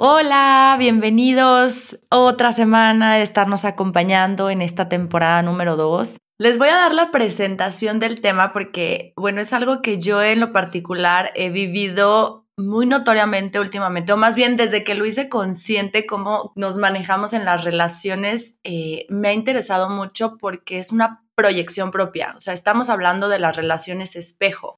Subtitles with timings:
[0.00, 6.18] Hola, bienvenidos otra semana de estarnos acompañando en esta temporada número 2.
[6.38, 10.38] Les voy a dar la presentación del tema porque, bueno, es algo que yo en
[10.38, 16.06] lo particular he vivido muy notoriamente últimamente, o más bien desde que lo hice consciente
[16.06, 21.90] cómo nos manejamos en las relaciones, eh, me ha interesado mucho porque es una proyección
[21.90, 24.77] propia, o sea, estamos hablando de las relaciones espejo.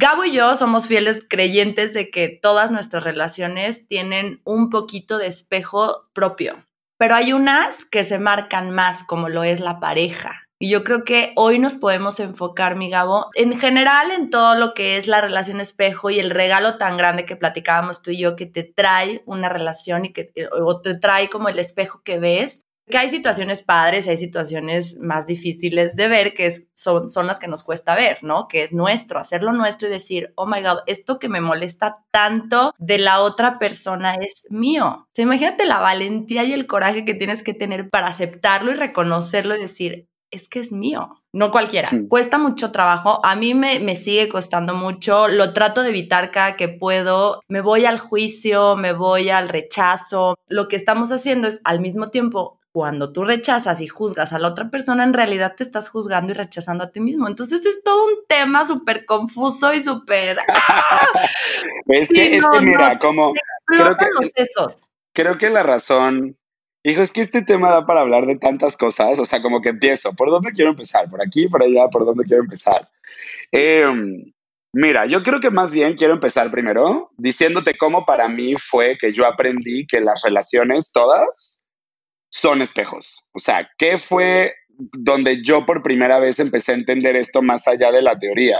[0.00, 5.26] Gabo y yo somos fieles creyentes de que todas nuestras relaciones tienen un poquito de
[5.26, 6.66] espejo propio,
[6.98, 10.46] pero hay unas que se marcan más, como lo es la pareja.
[10.58, 14.72] Y yo creo que hoy nos podemos enfocar, mi Gabo, en general en todo lo
[14.72, 18.36] que es la relación espejo y el regalo tan grande que platicábamos tú y yo
[18.36, 22.64] que te trae una relación y que o te trae como el espejo que ves.
[22.90, 27.48] Que hay situaciones padres, hay situaciones más difíciles de ver, que son, son las que
[27.48, 28.48] nos cuesta ver, ¿no?
[28.48, 32.74] Que es nuestro, hacerlo nuestro y decir, oh my God, esto que me molesta tanto
[32.78, 34.86] de la otra persona es mío.
[34.86, 38.74] O sea, imagínate la valentía y el coraje que tienes que tener para aceptarlo y
[38.74, 41.90] reconocerlo y decir, es que es mío, no cualquiera.
[41.90, 42.08] Mm.
[42.08, 46.56] Cuesta mucho trabajo, a mí me, me, sigue costando mucho, lo trato de evitar cada
[46.56, 50.36] que puedo, me voy al juicio, me voy al rechazo.
[50.46, 54.48] Lo que estamos haciendo es al mismo tiempo cuando tú rechazas y juzgas a la
[54.48, 57.26] otra persona, en realidad te estás juzgando y rechazando a ti mismo.
[57.28, 60.38] Entonces es todo un tema súper confuso y súper...
[61.86, 63.32] es que, es que mira, como...
[63.66, 64.06] Creo que,
[65.12, 66.36] creo que la razón
[66.82, 69.68] Hijo, es que este tema da para hablar de tantas cosas, o sea, como que
[69.68, 70.14] empiezo.
[70.14, 71.10] ¿Por dónde quiero empezar?
[71.10, 71.88] ¿Por aquí, por allá?
[71.88, 72.88] ¿Por dónde quiero empezar?
[73.52, 74.32] Em,
[74.72, 79.12] mira, yo creo que más bien quiero empezar primero diciéndote cómo para mí fue que
[79.12, 81.59] yo aprendí que las relaciones todas
[82.30, 83.28] son espejos.
[83.32, 87.92] O sea, ¿qué fue donde yo por primera vez empecé a entender esto más allá
[87.92, 88.58] de la teoría?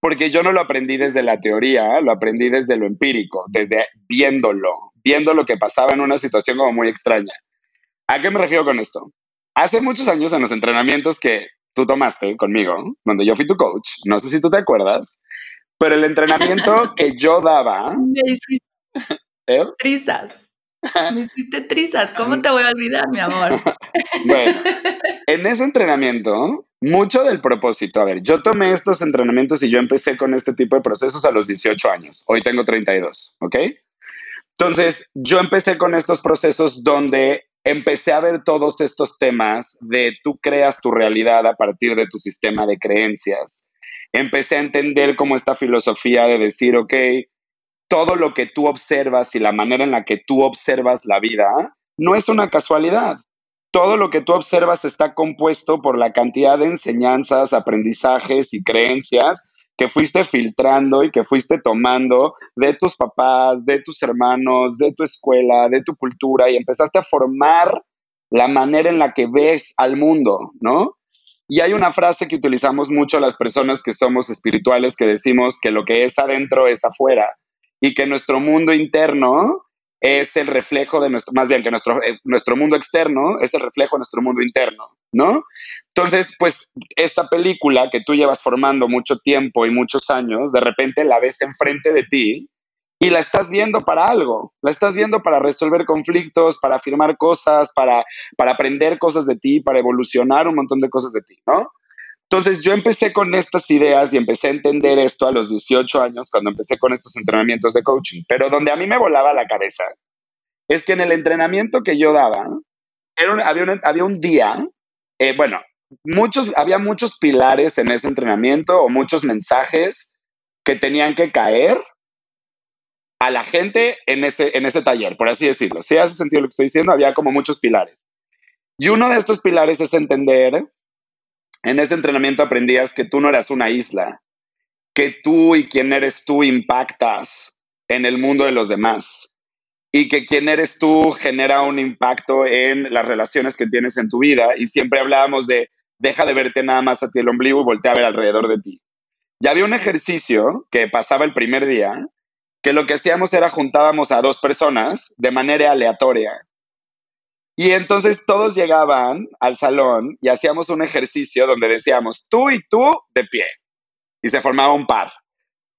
[0.00, 4.92] Porque yo no lo aprendí desde la teoría, lo aprendí desde lo empírico, desde viéndolo,
[5.04, 7.34] viendo lo que pasaba en una situación como muy extraña.
[8.06, 9.12] ¿A qué me refiero con esto?
[9.54, 13.88] Hace muchos años en los entrenamientos que tú tomaste conmigo, donde yo fui tu coach,
[14.06, 15.22] no sé si tú te acuerdas,
[15.78, 17.94] pero el entrenamiento que yo daba...
[17.96, 18.66] Me hiciste
[19.46, 19.64] ¿Eh?
[19.78, 20.49] trizas.
[21.14, 22.10] Me hiciste trizas.
[22.16, 23.62] ¿Cómo te voy a olvidar, mi amor?
[24.26, 24.60] bueno,
[25.26, 30.16] en ese entrenamiento, mucho del propósito, a ver, yo tomé estos entrenamientos y yo empecé
[30.16, 32.24] con este tipo de procesos a los 18 años.
[32.26, 33.56] Hoy tengo 32, ¿ok?
[34.58, 40.38] Entonces, yo empecé con estos procesos donde empecé a ver todos estos temas de tú
[40.38, 43.70] creas tu realidad a partir de tu sistema de creencias.
[44.12, 46.92] Empecé a entender como esta filosofía de decir, ok,
[47.90, 51.76] todo lo que tú observas y la manera en la que tú observas la vida
[51.98, 53.16] no es una casualidad.
[53.72, 59.42] Todo lo que tú observas está compuesto por la cantidad de enseñanzas, aprendizajes y creencias
[59.76, 65.02] que fuiste filtrando y que fuiste tomando de tus papás, de tus hermanos, de tu
[65.02, 67.82] escuela, de tu cultura y empezaste a formar
[68.30, 70.96] la manera en la que ves al mundo, ¿no?
[71.48, 75.72] Y hay una frase que utilizamos mucho las personas que somos espirituales que decimos que
[75.72, 77.28] lo que es adentro es afuera
[77.80, 79.64] y que nuestro mundo interno
[80.00, 83.60] es el reflejo de nuestro, más bien que nuestro, eh, nuestro mundo externo es el
[83.60, 85.44] reflejo de nuestro mundo interno, ¿no?
[85.94, 91.04] Entonces, pues esta película que tú llevas formando mucho tiempo y muchos años, de repente
[91.04, 92.48] la ves enfrente de ti
[92.98, 97.72] y la estás viendo para algo, la estás viendo para resolver conflictos, para afirmar cosas,
[97.74, 98.04] para,
[98.36, 101.70] para aprender cosas de ti, para evolucionar un montón de cosas de ti, ¿no?
[102.32, 106.30] Entonces yo empecé con estas ideas y empecé a entender esto a los 18 años
[106.30, 108.22] cuando empecé con estos entrenamientos de coaching.
[108.28, 109.82] Pero donde a mí me volaba la cabeza
[110.68, 112.46] es que en el entrenamiento que yo daba,
[113.44, 114.64] había, un, día,
[115.18, 115.60] eh, bueno,
[116.04, 120.16] muchos, había muchos pilares en ese entrenamiento o muchos mensajes
[120.64, 121.82] que tenían que caer
[123.20, 125.82] a la gente en ese, en ese taller, por así decirlo.
[125.82, 128.06] Si hace sentido lo que estoy diciendo, había como muchos pilares.
[128.78, 130.64] Y uno de estos pilares es entender
[131.62, 134.20] en ese entrenamiento aprendías que tú no eras una isla,
[134.94, 137.54] que tú y quién eres tú impactas
[137.88, 139.30] en el mundo de los demás
[139.92, 144.20] y que quién eres tú genera un impacto en las relaciones que tienes en tu
[144.20, 145.68] vida y siempre hablábamos de
[145.98, 148.58] deja de verte nada más a ti el ombligo y voltea a ver alrededor de
[148.60, 148.80] ti.
[149.40, 152.06] Ya había un ejercicio que pasaba el primer día
[152.62, 156.32] que lo que hacíamos era juntábamos a dos personas de manera aleatoria
[157.60, 162.90] Y entonces todos llegaban al salón y hacíamos un ejercicio donde decíamos tú y tú
[163.14, 163.44] de pie.
[164.22, 165.12] Y se formaba un par.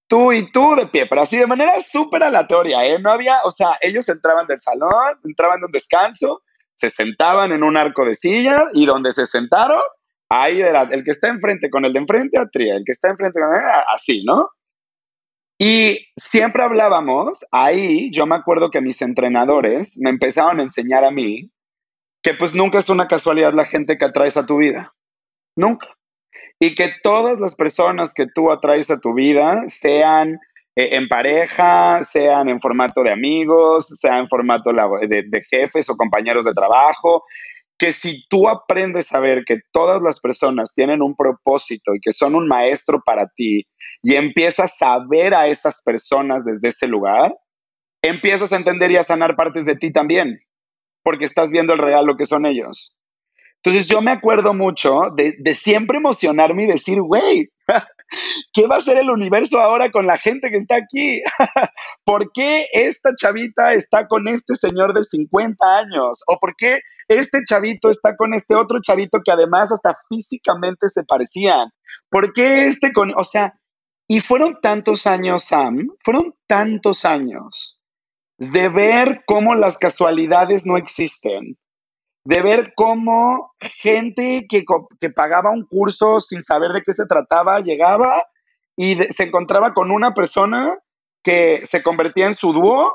[0.08, 3.00] Tú y tú de pie, pero así de manera súper aleatoria, ¿eh?
[3.00, 6.44] No había, o sea, ellos entraban del salón, entraban de un descanso,
[6.76, 9.82] se sentaban en un arco de silla y donde se sentaron,
[10.30, 13.62] ahí el que está enfrente con el de enfrente, el que está enfrente con el,
[13.92, 14.52] así, ¿no?
[15.58, 21.10] Y siempre hablábamos, ahí yo me acuerdo que mis entrenadores me empezaron a enseñar a
[21.10, 21.50] mí
[22.22, 24.94] que pues nunca es una casualidad la gente que atraes a tu vida.
[25.56, 25.88] Nunca.
[26.60, 30.40] Y que todas las personas que tú atraes a tu vida, sean
[30.76, 35.98] eh, en pareja, sean en formato de amigos, sean en formato de, de jefes o
[35.98, 37.24] compañeros de trabajo,
[37.80, 42.12] que si tú aprendes a ver que todas las personas tienen un propósito y que
[42.12, 43.66] son un maestro para ti
[44.04, 47.36] y empiezas a ver a esas personas desde ese lugar,
[48.04, 50.40] empiezas a entender y a sanar partes de ti también
[51.04, 52.96] porque estás viendo el real lo que son ellos.
[53.64, 57.52] Entonces yo me acuerdo mucho de, siempre emocionarme y decir, güey,
[58.54, 61.22] ¿qué va a ser el universo ahora con la gente que está aquí?
[62.04, 66.24] ¿Por qué esta chavita está con este señor de 50 años?
[66.28, 71.04] ¿O por qué este chavito está con este otro chavito que además hasta físicamente se
[71.04, 71.70] parecían?
[72.10, 73.54] ¿Por qué este con, o sea,
[74.08, 77.81] y fueron tantos años, Sam, fueron tantos años
[78.42, 81.60] de ver cómo las casualidades no existen,
[82.26, 84.64] de ver cómo gente que,
[85.12, 88.26] pagaba un curso sin saber de qué se trataba llegaba
[88.76, 90.76] y se encontraba con una persona
[91.24, 92.92] que se convertía en su dúo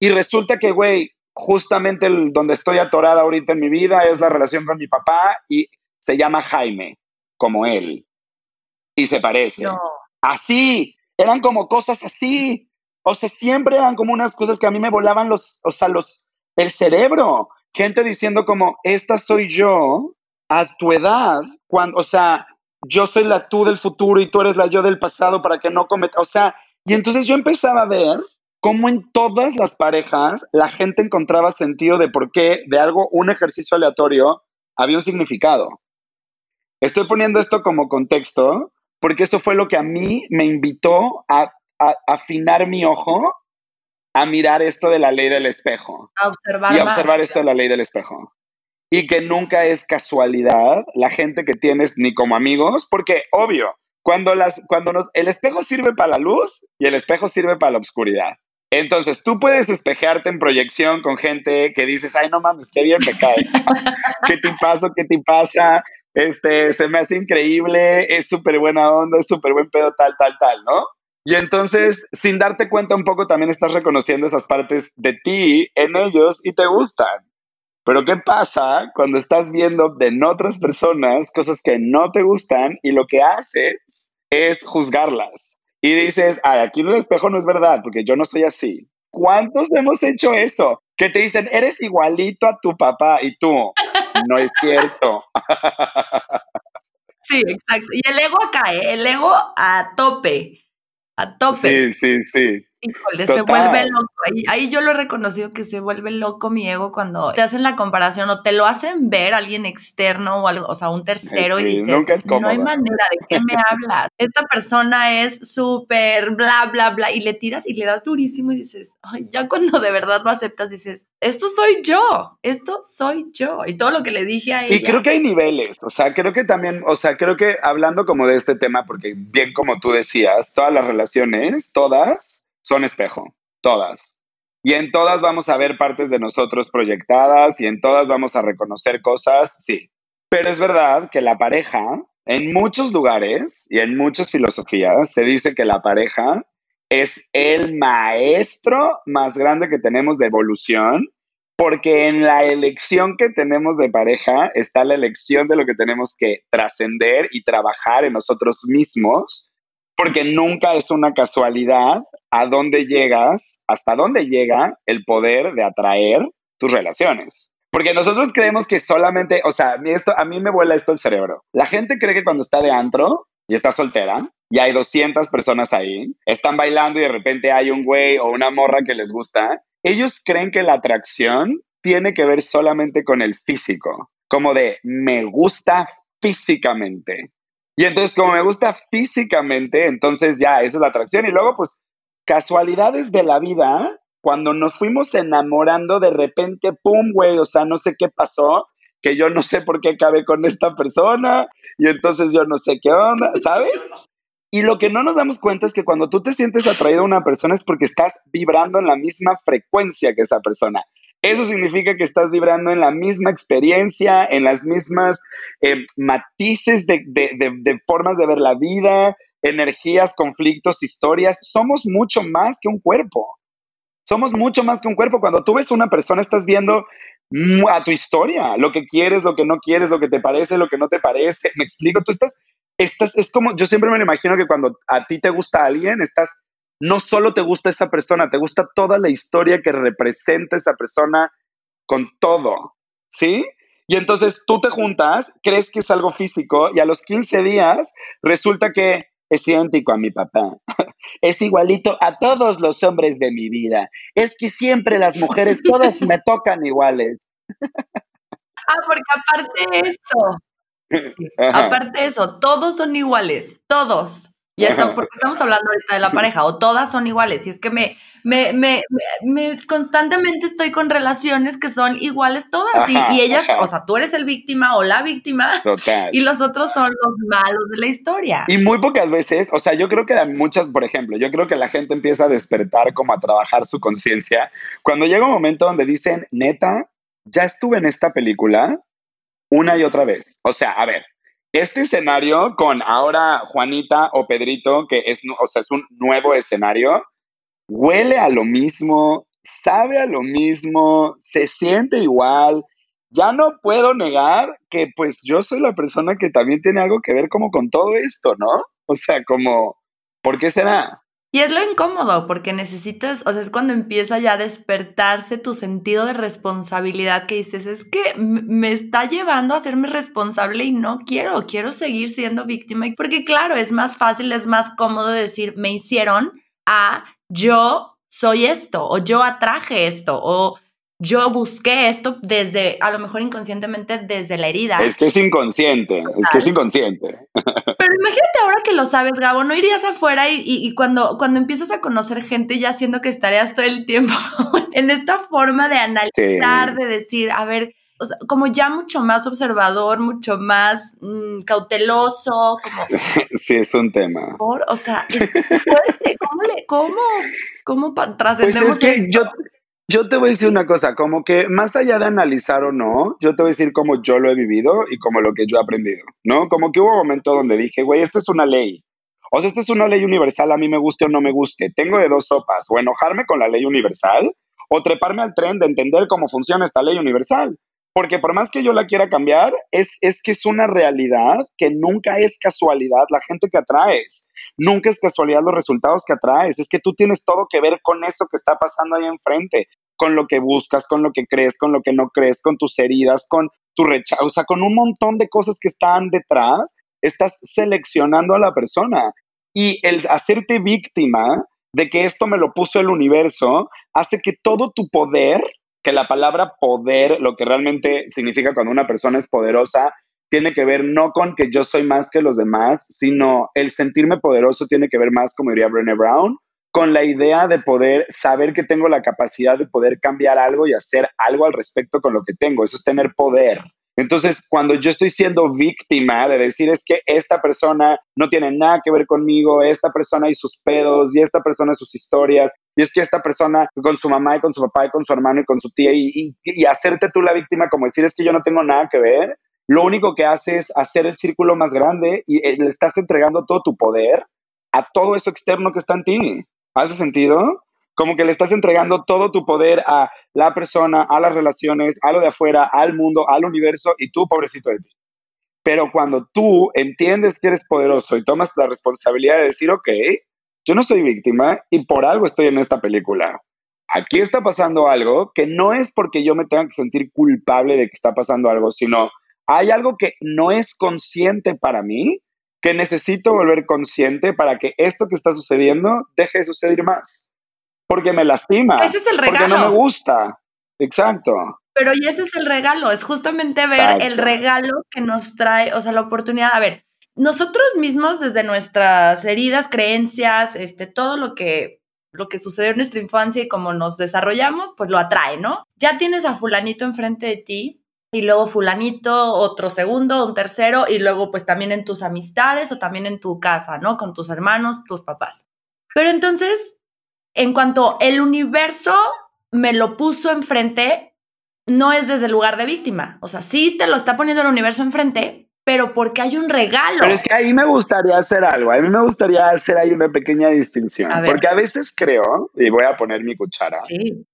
[0.00, 4.30] y resulta que, güey, justamente el, donde estoy atorada ahorita en mi vida es la
[4.30, 5.68] relación con mi papá y
[5.98, 6.96] se llama Jaime,
[7.36, 8.06] como él,
[8.96, 9.66] y se parece.
[10.22, 12.67] Así, eran como cosas así.
[13.10, 15.88] O sea, siempre eran como unas cosas que a mí me volaban los, o sea,
[15.88, 16.20] los,
[16.56, 17.48] el cerebro.
[17.72, 20.12] Gente diciendo como, esta soy yo
[20.50, 22.46] a tu edad, cuando, o sea,
[22.86, 25.70] yo soy la tú del futuro y tú eres la yo del pasado para que
[25.70, 28.20] no cometa, o sea, y entonces yo empezaba a ver
[28.60, 33.30] cómo en todas las parejas la gente encontraba sentido de por qué de algo, un
[33.30, 34.42] ejercicio aleatorio,
[34.76, 35.80] había un significado.
[36.82, 38.70] Estoy poniendo esto como contexto
[39.00, 41.52] porque eso fue lo que a mí me invitó a
[42.06, 43.34] afinar mi ojo
[44.14, 46.10] a mirar esto de la ley del espejo.
[46.16, 48.32] A observar y a observar esto de la ley del espejo.
[48.90, 54.34] Y que nunca es casualidad la gente que tienes ni como amigos, porque obvio, cuando,
[54.34, 57.78] las, cuando nos, el espejo sirve para la luz y el espejo sirve para la
[57.78, 58.32] oscuridad.
[58.70, 62.98] Entonces, tú puedes espejearte en proyección con gente que dices, ay, no mames, qué bien
[63.06, 63.36] me cae.
[64.26, 64.88] ¿Qué te pasa?
[64.94, 65.82] ¿Qué te pasa?
[66.14, 70.36] Este, se me hace increíble, es súper buena onda, es súper buen pedo, tal, tal,
[70.38, 70.86] tal, ¿no?
[71.24, 75.96] Y entonces, sin darte cuenta un poco, también estás reconociendo esas partes de ti en
[75.96, 77.28] ellos y te gustan.
[77.84, 82.92] Pero ¿qué pasa cuando estás viendo en otras personas cosas que no te gustan y
[82.92, 85.56] lo que haces es juzgarlas?
[85.80, 88.88] Y dices, ay, aquí en el espejo no es verdad, porque yo no soy así.
[89.10, 90.82] ¿Cuántos hemos hecho eso?
[90.96, 93.72] Que te dicen, eres igualito a tu papá y tú,
[94.28, 95.24] no es cierto.
[97.22, 97.88] Sí, exacto.
[97.92, 98.94] Y el ego acá, ¿eh?
[98.94, 100.64] el ego a tope
[101.18, 101.92] a tope.
[101.92, 102.66] Sí, sí, sí.
[102.80, 104.12] Híjole, se vuelve loco.
[104.46, 107.74] Ahí, yo lo he reconocido que se vuelve loco mi ego cuando te hacen la
[107.74, 111.64] comparación o te lo hacen ver alguien externo o algo, o sea, un tercero y
[111.64, 114.08] dices, no hay manera de que me hablas.
[114.16, 118.56] Esta persona es súper bla, bla, bla, y le tiras y le das durísimo y
[118.56, 123.62] dices, ay, ya cuando de verdad lo aceptas, dices, esto soy yo, esto soy yo.
[123.66, 124.76] Y todo lo que le dije a ella.
[124.76, 128.06] Y creo que hay niveles, o sea, creo que también, o sea, creo que hablando
[128.06, 132.37] como de este tema, porque bien como tú decías, todas las relaciones, todas,
[132.68, 134.20] son espejo, todas.
[134.62, 138.42] Y en todas vamos a ver partes de nosotros proyectadas y en todas vamos a
[138.42, 139.90] reconocer cosas, sí.
[140.28, 145.54] Pero es verdad que la pareja, en muchos lugares y en muchas filosofías, se dice
[145.54, 146.44] que la pareja
[146.90, 151.08] es el maestro más grande que tenemos de evolución,
[151.56, 156.14] porque en la elección que tenemos de pareja está la elección de lo que tenemos
[156.14, 159.54] que trascender y trabajar en nosotros mismos
[159.98, 166.20] porque nunca es una casualidad a dónde llegas, hasta dónde llega el poder de atraer
[166.56, 167.50] tus relaciones.
[167.72, 171.42] Porque nosotros creemos que solamente, o sea, esto, a mí me vuela esto el cerebro.
[171.52, 175.72] La gente cree que cuando está de antro y está soltera, y hay 200 personas
[175.72, 179.62] ahí, están bailando y de repente hay un güey o una morra que les gusta,
[179.82, 185.24] ellos creen que la atracción tiene que ver solamente con el físico, como de me
[185.24, 185.88] gusta
[186.22, 187.32] físicamente.
[187.78, 191.26] Y entonces, como me gusta físicamente, entonces ya, esa es la atracción.
[191.26, 191.80] Y luego, pues,
[192.26, 197.78] casualidades de la vida, cuando nos fuimos enamorando de repente, pum, güey, o sea, no
[197.78, 198.66] sé qué pasó,
[199.00, 201.46] que yo no sé por qué acabé con esta persona
[201.78, 204.08] y entonces yo no sé qué onda, ¿sabes?
[204.50, 207.04] Y lo que no nos damos cuenta es que cuando tú te sientes atraído a
[207.04, 210.82] una persona es porque estás vibrando en la misma frecuencia que esa persona.
[211.22, 215.20] Eso significa que estás vibrando en la misma experiencia, en las mismas
[215.60, 221.38] eh, matices de, de formas de ver la vida, energías, conflictos, historias.
[221.42, 223.38] Somos mucho más que un cuerpo.
[224.08, 225.20] Somos mucho más que un cuerpo.
[225.20, 226.86] Cuando tú ves una persona, estás viendo
[227.70, 230.68] a tu historia, lo que quieres, lo que no quieres, lo que te parece, lo
[230.68, 231.50] que no te parece.
[231.56, 232.38] Me explico, tú estás,
[232.78, 236.00] estás, es como, yo siempre me lo imagino que cuando a ti te gusta alguien,
[236.00, 236.30] estás,
[236.80, 241.32] no solo te gusta esa persona, te gusta toda la historia que representa esa persona
[241.86, 242.74] con todo,
[243.08, 243.44] ¿sí?
[243.86, 247.92] Y entonces tú te juntas, crees que es algo físico y a los 15 días
[248.22, 250.56] resulta que es idéntico a mi papá.
[251.22, 253.88] Es igualito a todos los hombres de mi vida.
[254.14, 257.18] Es que siempre las mujeres todas me tocan iguales.
[258.68, 260.38] Ah, porque aparte de eso,
[261.38, 264.32] aparte de eso, todos son iguales, todos.
[264.58, 267.46] Y esto, porque estamos hablando ahorita de la pareja, o todas son iguales.
[267.46, 268.82] Y es que me, me, me,
[269.22, 272.88] me constantemente estoy con relaciones que son iguales todas.
[272.88, 275.52] y, ellas, o sea, tú eres el víctima o la víctima.
[276.10, 278.44] Y los otros son los malos de la historia.
[278.48, 281.54] Y muy pocas veces, o sea, yo creo que muchas, por ejemplo, yo creo que
[281.54, 284.50] la gente empieza a despertar como a trabajar su conciencia.
[284.82, 286.90] Cuando llega un momento donde dicen, neta,
[287.24, 288.80] ya estuve en esta película
[289.50, 290.40] una y otra vez.
[290.42, 291.04] O sea, a ver,
[291.52, 297.02] este escenario con ahora Juanita o Pedrito, que es, o sea, es un nuevo escenario,
[297.68, 302.64] huele a lo mismo, sabe a lo mismo, se siente igual.
[303.10, 307.14] Ya no puedo negar que pues yo soy la persona que también tiene algo que
[307.14, 308.64] ver como con todo esto, ¿no?
[308.86, 309.76] O sea, como,
[310.22, 311.00] ¿por qué será?
[311.30, 315.52] Y es lo incómodo, porque necesitas, o sea, es cuando empieza ya a despertarse tu
[315.52, 320.98] sentido de responsabilidad que dices, es que me está llevando a hacerme responsable y no
[320.98, 322.86] quiero, quiero seguir siendo víctima.
[322.96, 326.32] Porque claro, es más fácil, es más cómodo decir, me hicieron
[326.66, 330.58] a yo soy esto, o yo atraje esto, o
[331.00, 334.82] yo busqué esto desde, a lo mejor inconscientemente, desde la herida.
[334.84, 337.28] Es que es inconsciente, es que es inconsciente.
[337.32, 341.70] Pero imagínate ahora que lo sabes, Gabo, no irías afuera y, y, cuando, cuando empiezas
[341.70, 344.12] a conocer gente ya siendo que estarías todo el tiempo
[344.72, 349.26] en esta forma de analizar, de decir, a ver, o sea, como ya mucho más
[349.26, 352.58] observador, mucho más mm, cauteloso.
[352.62, 353.00] Como,
[353.36, 354.36] sí, es un tema.
[354.38, 356.16] o sea, es fuerte.
[356.18, 357.00] ¿Cómo, le, cómo,
[357.64, 359.22] cómo trascendemos pues es que yo
[359.90, 363.16] yo te voy a decir una cosa, como que más allá de analizar o no,
[363.20, 365.56] yo te voy a decir cómo yo lo he vivido y como lo que yo
[365.56, 366.48] he aprendido, ¿no?
[366.48, 368.84] Como que hubo un momento donde dije, güey, esto es una ley.
[369.32, 371.72] O sea, esto es una ley universal, a mí me guste o no me guste.
[371.74, 374.30] Tengo de dos sopas, o enojarme con la ley universal
[374.70, 377.56] o treparme al tren de entender cómo funciona esta ley universal.
[377.94, 381.70] Porque por más que yo la quiera cambiar, es, es que es una realidad que
[381.70, 384.27] nunca es casualidad la gente que atraes.
[384.58, 386.58] Nunca es casualidad los resultados que atraes.
[386.58, 390.16] Es que tú tienes todo que ver con eso que está pasando ahí enfrente, con
[390.16, 393.26] lo que buscas, con lo que crees, con lo que no crees, con tus heridas,
[393.28, 396.74] con tu rechazo, o sea, con un montón de cosas que están detrás.
[397.00, 399.12] Estás seleccionando a la persona.
[399.54, 404.72] Y el hacerte víctima de que esto me lo puso el universo hace que todo
[404.74, 405.40] tu poder,
[405.82, 409.92] que la palabra poder, lo que realmente significa cuando una persona es poderosa,
[410.30, 414.18] tiene que ver no con que yo soy más que los demás, sino el sentirme
[414.18, 416.36] poderoso tiene que ver más, como diría Brené Brown,
[416.70, 420.74] con la idea de poder saber que tengo la capacidad de poder cambiar algo y
[420.74, 422.64] hacer algo al respecto con lo que tengo.
[422.64, 423.62] Eso es tener poder.
[423.98, 428.80] Entonces, cuando yo estoy siendo víctima de decir es que esta persona no tiene nada
[428.84, 432.82] que ver conmigo, esta persona y sus pedos, y esta persona y sus historias, y
[432.82, 435.40] es que esta persona con su mamá y con su papá y con su hermano
[435.40, 436.32] y con su tía, y,
[436.64, 439.36] hacerte tú la víctima como decir es que yo no tengo nada que ver,
[439.68, 443.44] lo único que hace es hacer el círculo más grande y eh, le estás entregando
[443.44, 444.24] todo tu poder
[444.72, 446.44] a todo eso externo que está en ti.
[446.74, 447.64] ¿Hace sentido?
[447.94, 452.12] Como que le estás entregando todo tu poder a la persona, a las relaciones, a
[452.12, 454.90] lo de afuera, al mundo, al universo y tú, pobrecito de ti.
[455.62, 459.88] Pero cuando tú entiendes que eres poderoso y tomas la responsabilidad de decir, ok,
[460.66, 463.42] yo no soy víctima y por algo estoy en esta película.
[463.88, 467.88] Aquí está pasando algo que no es porque yo me tenga que sentir culpable de
[467.88, 469.10] que está pasando algo, sino
[469.48, 472.20] hay algo que no es consciente para mí,
[472.60, 477.32] que necesito volver consciente para que esto que está sucediendo deje de suceder más.
[477.88, 478.76] Porque me lastima.
[478.76, 479.38] Ese es el regalo.
[479.38, 480.38] Porque no me gusta.
[480.78, 481.32] Exacto.
[481.72, 485.80] Pero y ese es el regalo, es justamente ver el regalo que nos trae, o
[485.80, 486.50] sea, la oportunidad.
[486.52, 491.78] A ver, nosotros mismos desde nuestras heridas, creencias, este, todo lo que
[492.10, 495.62] lo que sucedió en nuestra infancia y cómo nos desarrollamos, pues lo atrae, ¿no?
[495.76, 500.98] Ya tienes a fulanito enfrente de ti y luego fulanito, otro segundo, un tercero, y
[500.98, 503.96] luego pues también en tus amistades o también en tu casa, ¿no?
[503.96, 505.46] Con tus hermanos, tus papás.
[505.94, 506.78] Pero entonces,
[507.34, 508.94] en cuanto el universo
[509.50, 511.16] me lo puso enfrente,
[511.66, 513.18] no es desde el lugar de víctima.
[513.20, 517.00] O sea, sí te lo está poniendo el universo enfrente, pero porque hay un regalo.
[517.00, 520.08] Pero es que ahí me gustaría hacer algo, a mí me gustaría hacer ahí una
[520.08, 523.82] pequeña distinción, porque a veces creo, y voy a poner mi cuchara,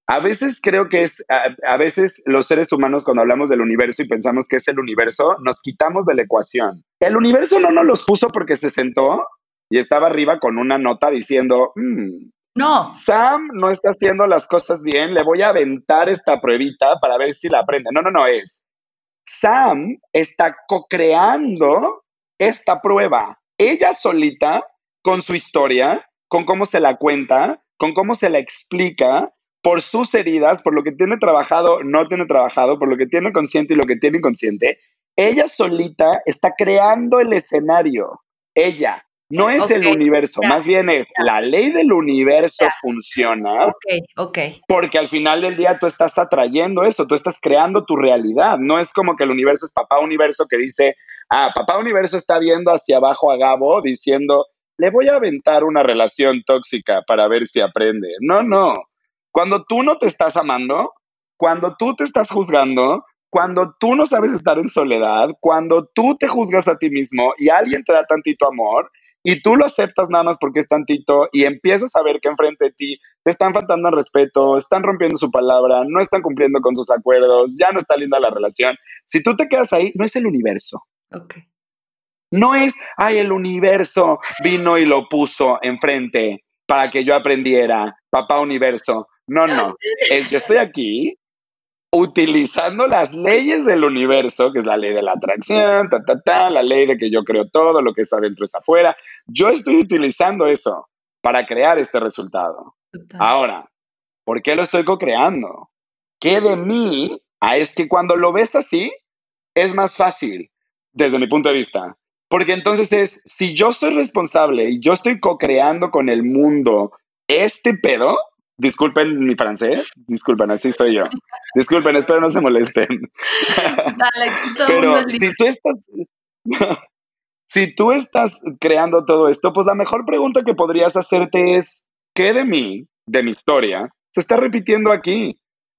[0.07, 4.07] a veces creo que es, a, veces los seres humanos cuando hablamos del universo y
[4.07, 6.85] pensamos que es el universo, nos quitamos de la ecuación.
[7.01, 9.27] El universo no nos los puso porque se sentó
[9.69, 12.95] y estaba arriba con una nota diciendo, mm, no.
[12.95, 17.33] Sam no está haciendo las cosas bien, le voy a aventar esta pruebita para ver
[17.33, 17.91] si la aprende.
[17.93, 18.65] No, no, no, es
[19.27, 22.05] Sam está co-creando
[22.39, 23.39] esta prueba.
[23.59, 24.67] Ella solita,
[25.03, 29.33] con su historia, con cómo se la cuenta, con cómo se la explica,
[29.65, 33.33] por sus heridas, por lo que tiene trabajado, no tiene trabajado, por lo que tiene
[33.33, 34.79] consciente y lo que tiene inconsciente,
[35.17, 38.21] ella solita está creando el escenario.
[38.55, 43.67] Ella, no es el universo, más bien es la ley del universo funciona.
[43.67, 43.85] Ok,
[44.17, 44.39] ok.
[44.69, 48.59] Porque al final del día tú estás atrayendo eso, tú estás creando tu realidad.
[48.59, 50.95] No es como que el universo es papá universo que dice,
[51.31, 54.47] ah, papá universo está viendo hacia abajo a Gabo diciendo,
[54.79, 58.09] le voy a aventar una relación tóxica para ver si aprende.
[58.21, 58.73] No, no.
[59.33, 60.93] Cuando tú no te estás amando,
[61.37, 66.29] cuando tú te estás juzgando, cuando tú no sabes estar en soledad, cuando tú te
[66.29, 68.89] juzgas a ti mismo y alguien te da tantito amor,
[69.27, 72.67] y tú lo aceptas nada más porque es tantito y empiezas a ver que enfrente
[72.67, 76.77] de ti te están faltando al respeto, están rompiendo su palabra, no están cumpliendo con
[76.77, 78.77] sus acuerdos, ya no está linda la relación.
[79.07, 80.83] Si tú te quedas ahí, no es el universo.
[81.11, 81.37] Ok.
[82.33, 88.41] No es, ay, el universo vino y lo puso enfrente para que yo aprendiera, papá
[88.41, 89.09] universo.
[89.27, 89.75] No, no.
[90.11, 91.17] Es, yo estoy aquí
[91.95, 96.51] utilizando las leyes del universo, que es la ley de la atracción, ta, ta, ta,
[96.51, 98.97] la ley de que yo creo todo, lo que es adentro es afuera.
[99.27, 100.89] Yo estoy utilizando eso
[101.21, 102.75] para crear este resultado.
[103.19, 103.71] Ahora,
[104.25, 105.71] ¿por qué lo estoy co-creando?
[106.19, 107.21] ¿Qué de mí?
[107.41, 108.93] Ah, es que cuando lo ves así,
[109.55, 110.51] es más fácil,
[110.93, 111.97] desde mi punto de vista.
[112.29, 116.93] Porque entonces es, si yo soy responsable y yo estoy co-creando con el mundo
[117.29, 118.19] este pedo,
[118.57, 121.05] Disculpen mi francés, disculpen, así soy yo.
[121.57, 122.87] Disculpen, espero no se molesten.
[123.97, 124.33] Dale,
[124.67, 125.91] Pero si tú estás
[127.49, 132.33] si tú estás creando todo esto, pues la mejor pregunta que podrías hacerte es ¿qué
[132.33, 135.39] de mí, de mi historia, se está repitiendo aquí?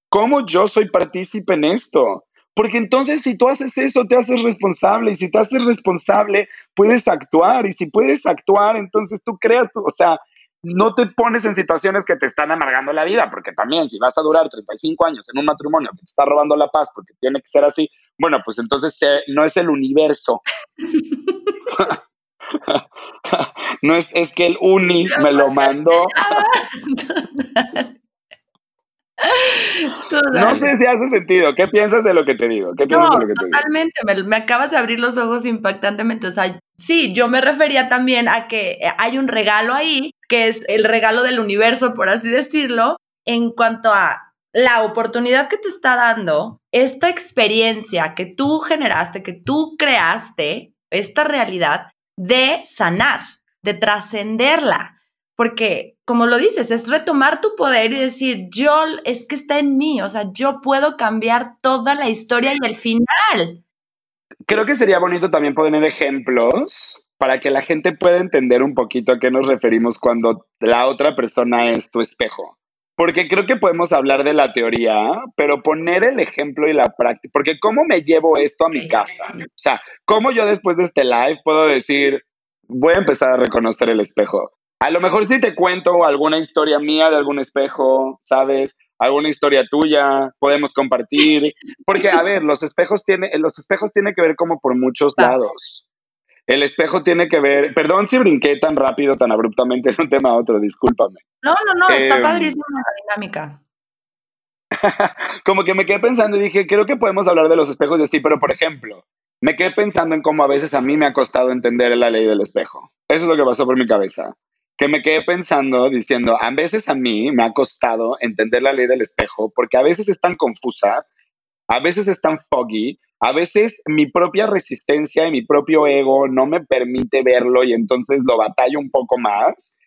[0.09, 2.25] ¿Cómo yo soy partícipe en esto?
[2.53, 7.07] Porque entonces si tú haces eso, te haces responsable y si te haces responsable, puedes
[7.07, 10.17] actuar y si puedes actuar, entonces tú creas, tu, o sea,
[10.65, 14.17] no te pones en situaciones que te están amargando la vida, porque también si vas
[14.17, 17.39] a durar 35 años en un matrimonio que te está robando la paz porque tiene
[17.39, 20.41] que ser así, bueno, pues entonces eh, no es el universo.
[23.84, 25.91] no es, es que el uni me lo mandó.
[30.33, 31.55] No sé si hace sentido.
[31.55, 32.71] ¿Qué piensas de lo que te digo?
[32.77, 34.01] ¿Qué piensas no, de lo que te totalmente.
[34.05, 36.27] Me, me, acabas de abrir los ojos impactantemente.
[36.27, 40.63] O sea, sí, yo me refería también a que hay un regalo ahí, que es
[40.67, 45.95] el regalo del universo, por así decirlo, en cuanto a la oportunidad que te está
[45.95, 53.21] dando, esta experiencia que tú generaste, que tú creaste, esta realidad de sanar,
[53.61, 54.94] de trascenderla.
[55.35, 58.71] Porque, como lo dices, es retomar tu poder y decir, yo,
[59.03, 62.75] es que está en mí, o sea, yo puedo cambiar toda la historia y el
[62.75, 63.63] final.
[64.47, 69.13] Creo que sería bonito también poner ejemplos para que la gente pueda entender un poquito
[69.13, 72.57] a qué nos referimos cuando la otra persona es tu espejo.
[72.97, 74.95] Porque creo que podemos hablar de la teoría,
[75.35, 77.31] pero poner el ejemplo y la práctica.
[77.33, 79.33] Porque ¿cómo me llevo esto a mi casa?
[79.35, 82.23] O sea, ¿cómo yo después de este live puedo decir,
[82.67, 84.51] voy a empezar a reconocer el espejo?
[84.79, 88.75] A lo mejor sí te cuento alguna historia mía de algún espejo, ¿sabes?
[88.99, 91.53] Alguna historia tuya, podemos compartir.
[91.85, 95.88] Porque, a ver, los espejos tienen, los espejos tienen que ver como por muchos lados.
[96.45, 100.29] El espejo tiene que ver, perdón si brinqué tan rápido, tan abruptamente de un tema
[100.29, 101.19] a otro, discúlpame.
[101.41, 103.61] No, no, no, está em, padrísima la dinámica.
[105.45, 108.05] como que me quedé pensando y dije, creo que podemos hablar de los espejos de
[108.05, 109.05] sí, pero por ejemplo,
[109.41, 112.25] me quedé pensando en cómo a veces a mí me ha costado entender la ley
[112.25, 112.91] del espejo.
[113.07, 114.35] Eso es lo que pasó por mi cabeza
[114.77, 118.88] que me quedé pensando diciendo, a veces a mí me ha costado entender la ley
[118.88, 121.05] del espejo porque a veces es tan confusa,
[121.67, 126.45] a veces es tan foggy, a veces mi propia resistencia y mi propio ego no
[126.45, 129.77] me permite verlo y entonces lo batallo un poco más.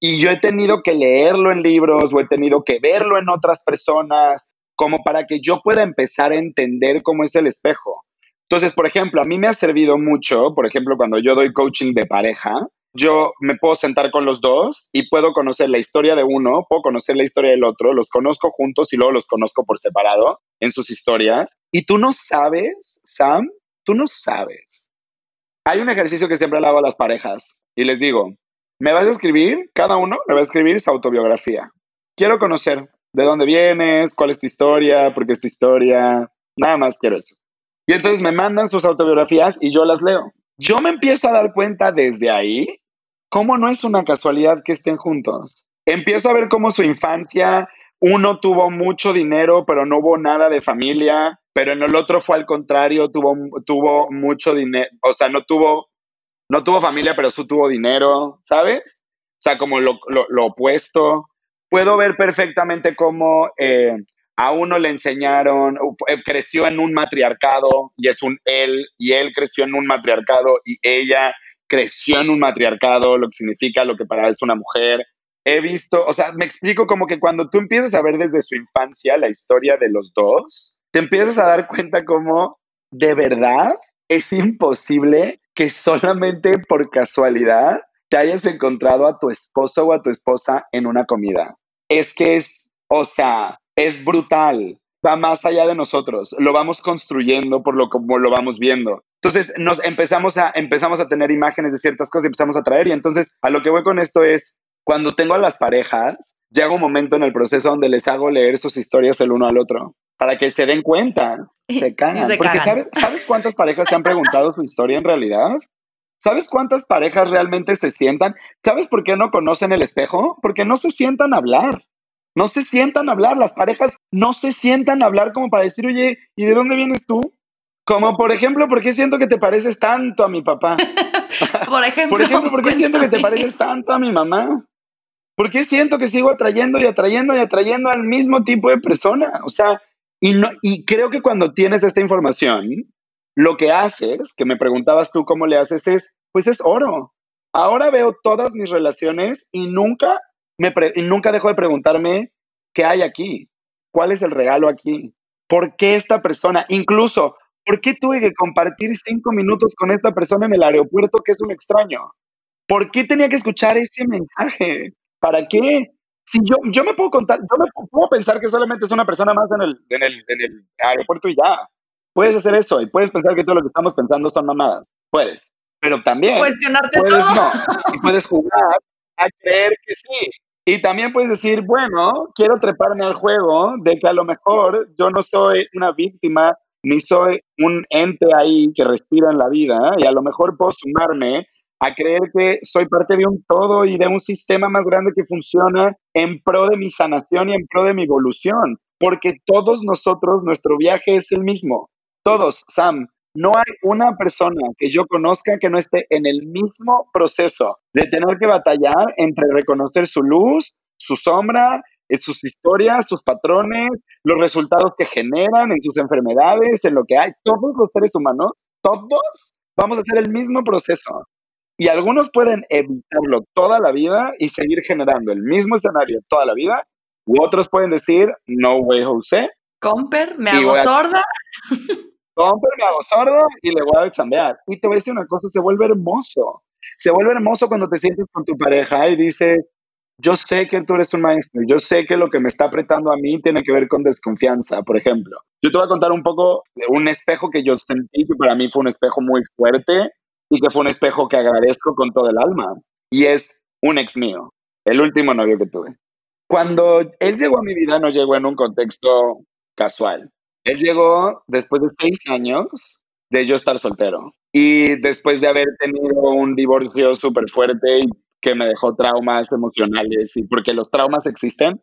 [0.00, 3.62] Y yo he tenido que leerlo en libros o he tenido que verlo en otras
[3.64, 8.02] personas, como para que yo pueda empezar a entender cómo es el espejo.
[8.48, 11.92] Entonces, por ejemplo, a mí me ha servido mucho, por ejemplo, cuando yo doy coaching
[11.92, 16.24] de pareja, yo me puedo sentar con los dos y puedo conocer la historia de
[16.24, 19.78] uno, puedo conocer la historia del otro, los conozco juntos y luego los conozco por
[19.78, 21.56] separado en sus historias.
[21.72, 23.48] Y tú no sabes, Sam,
[23.84, 24.90] tú no sabes.
[25.66, 28.34] Hay un ejercicio que siempre le hago a las parejas y les digo,
[28.80, 31.70] me vas a escribir, cada uno me va a escribir su autobiografía.
[32.16, 36.76] Quiero conocer de dónde vienes, cuál es tu historia, por qué es tu historia, nada
[36.76, 37.36] más quiero eso.
[37.86, 40.32] Y entonces me mandan sus autobiografías y yo las leo.
[40.60, 42.80] Yo me empiezo a dar cuenta desde ahí
[43.30, 45.66] cómo no es una casualidad que estén juntos.
[45.86, 47.66] Empiezo a ver cómo su infancia,
[47.98, 52.36] uno tuvo mucho dinero, pero no hubo nada de familia, pero en el otro fue
[52.36, 55.88] al contrario, tuvo, tuvo mucho dinero, o sea, no tuvo
[56.50, 59.04] no tuvo familia, pero sí tuvo dinero, ¿sabes?
[59.34, 59.98] O sea, como lo,
[60.44, 61.28] opuesto.
[61.70, 63.96] Puedo ver perfectamente cómo eh,
[64.42, 65.76] a uno le enseñaron,
[66.24, 70.78] creció en un matriarcado y es un él, y él creció en un matriarcado y
[70.80, 71.34] ella
[71.68, 75.04] creció en un matriarcado, lo que significa lo que para él es una mujer.
[75.44, 78.54] He visto, o sea, me explico como que cuando tú empiezas a ver desde su
[78.56, 82.58] infancia la historia de los dos, te empiezas a dar cuenta como
[82.90, 83.74] de verdad
[84.08, 90.08] es imposible que solamente por casualidad te hayas encontrado a tu esposo o a tu
[90.08, 91.56] esposa en una comida.
[91.90, 94.78] Es que es, o sea, es brutal.
[95.04, 96.34] Va más allá de nosotros.
[96.38, 99.02] Lo vamos construyendo por lo como lo vamos viendo.
[99.22, 102.88] Entonces nos empezamos a, empezamos a tener imágenes de ciertas cosas y empezamos a traer.
[102.88, 106.74] Y entonces a lo que voy con esto es, cuando tengo a las parejas, llega
[106.74, 109.94] un momento en el proceso donde les hago leer sus historias el uno al otro
[110.20, 111.48] para que se den cuenta.
[111.70, 112.28] Se cagan.
[112.36, 115.52] Porque ¿sabes, ¿sabes cuántas parejas se han preguntado su historia en realidad?
[116.18, 118.34] ¿Sabes cuántas parejas realmente se sientan?
[118.62, 120.36] ¿Sabes por qué no conocen el espejo?
[120.42, 121.84] Porque no se sientan a hablar.
[122.36, 123.36] No se sientan a hablar.
[123.36, 127.06] Las parejas no se sientan a hablar como para decir, oye, ¿y de dónde vienes
[127.06, 127.20] tú?
[127.84, 130.76] Como por ejemplo, ¿por qué siento que te pareces tanto a mi papá?
[131.68, 134.64] por ejemplo, por ejemplo, ¿por qué siento que te pareces tanto a mi mamá?
[135.36, 139.40] ¿Por qué siento que sigo atrayendo y atrayendo y atrayendo al mismo tipo de persona?
[139.44, 139.80] O sea,
[140.20, 142.92] y, no, y creo que cuando tienes esta información,
[143.34, 147.14] lo que haces, que me preguntabas tú cómo le haces, es, pues es oro.
[147.54, 150.20] Ahora veo todas mis relaciones y nunca,
[150.60, 152.32] me y nunca dejo de preguntarme
[152.74, 153.48] qué hay aquí,
[153.90, 155.14] cuál es el regalo aquí,
[155.48, 160.46] por qué esta persona, incluso, ¿por qué tuve que compartir cinco minutos con esta persona
[160.46, 162.12] en el aeropuerto que es un extraño?
[162.68, 164.92] ¿Por qué tenía que escuchar ese mensaje?
[165.18, 165.90] ¿Para qué?
[166.24, 169.32] Si yo, yo me puedo contar, yo me puedo pensar que solamente es una persona
[169.32, 171.68] más en el, en el, en el aeropuerto y ya.
[172.12, 174.92] Puedes hacer eso y puedes pensar que todo lo que estamos pensando son mamadas.
[175.10, 175.50] Puedes.
[175.80, 176.38] Pero también.
[176.38, 177.34] Cuestionarte puedes, todo.
[177.34, 177.50] No.
[177.94, 178.76] Y puedes jugar
[179.16, 180.30] a creer que sí.
[180.66, 185.10] Y también puedes decir, bueno, quiero treparme al juego de que a lo mejor yo
[185.10, 190.06] no soy una víctima ni soy un ente ahí que respira en la vida y
[190.06, 191.46] a lo mejor puedo sumarme
[191.80, 195.24] a creer que soy parte de un todo y de un sistema más grande que
[195.24, 200.42] funciona en pro de mi sanación y en pro de mi evolución, porque todos nosotros,
[200.42, 201.88] nuestro viaje es el mismo.
[202.22, 207.08] Todos, Sam, no hay una persona que yo conozca que no esté en el mismo
[207.12, 213.22] proceso de tener que batallar entre reconocer su luz, su sombra, eh, sus historias, sus
[213.22, 213.90] patrones,
[214.24, 217.30] los resultados que generan en sus enfermedades, en lo que hay.
[217.44, 221.26] Todos los seres humanos, todos vamos a hacer el mismo proceso.
[221.78, 226.52] Y algunos pueden evitarlo toda la vida y seguir generando el mismo escenario toda la
[226.52, 226.86] vida,
[227.26, 229.48] u otros pueden decir, no way, José.
[229.80, 231.22] Comper, me hago sorda.
[232.40, 234.58] Comper, me hago sordo y le voy a chambear.
[234.66, 236.62] Y te voy a decir una cosa, se vuelve hermoso.
[236.98, 239.68] Se vuelve hermoso cuando te sientes con tu pareja y dices,
[240.18, 243.12] yo sé que tú eres un maestro, yo sé que lo que me está apretando
[243.12, 245.38] a mí tiene que ver con desconfianza, por ejemplo.
[245.62, 248.54] Yo te voy a contar un poco de un espejo que yo sentí que para
[248.54, 250.10] mí fue un espejo muy fuerte
[250.50, 252.74] y que fue un espejo que agradezco con todo el alma.
[253.10, 254.52] Y es un ex mío,
[254.84, 255.96] el último novio que tuve.
[256.48, 259.38] Cuando él llegó a mi vida, no llegó en un contexto
[259.76, 260.30] casual.
[260.64, 262.98] Él llegó después de seis años
[263.30, 268.08] de yo estar soltero y después de haber tenido un divorcio súper fuerte y
[268.40, 271.80] que me dejó traumas emocionales y porque los traumas existen.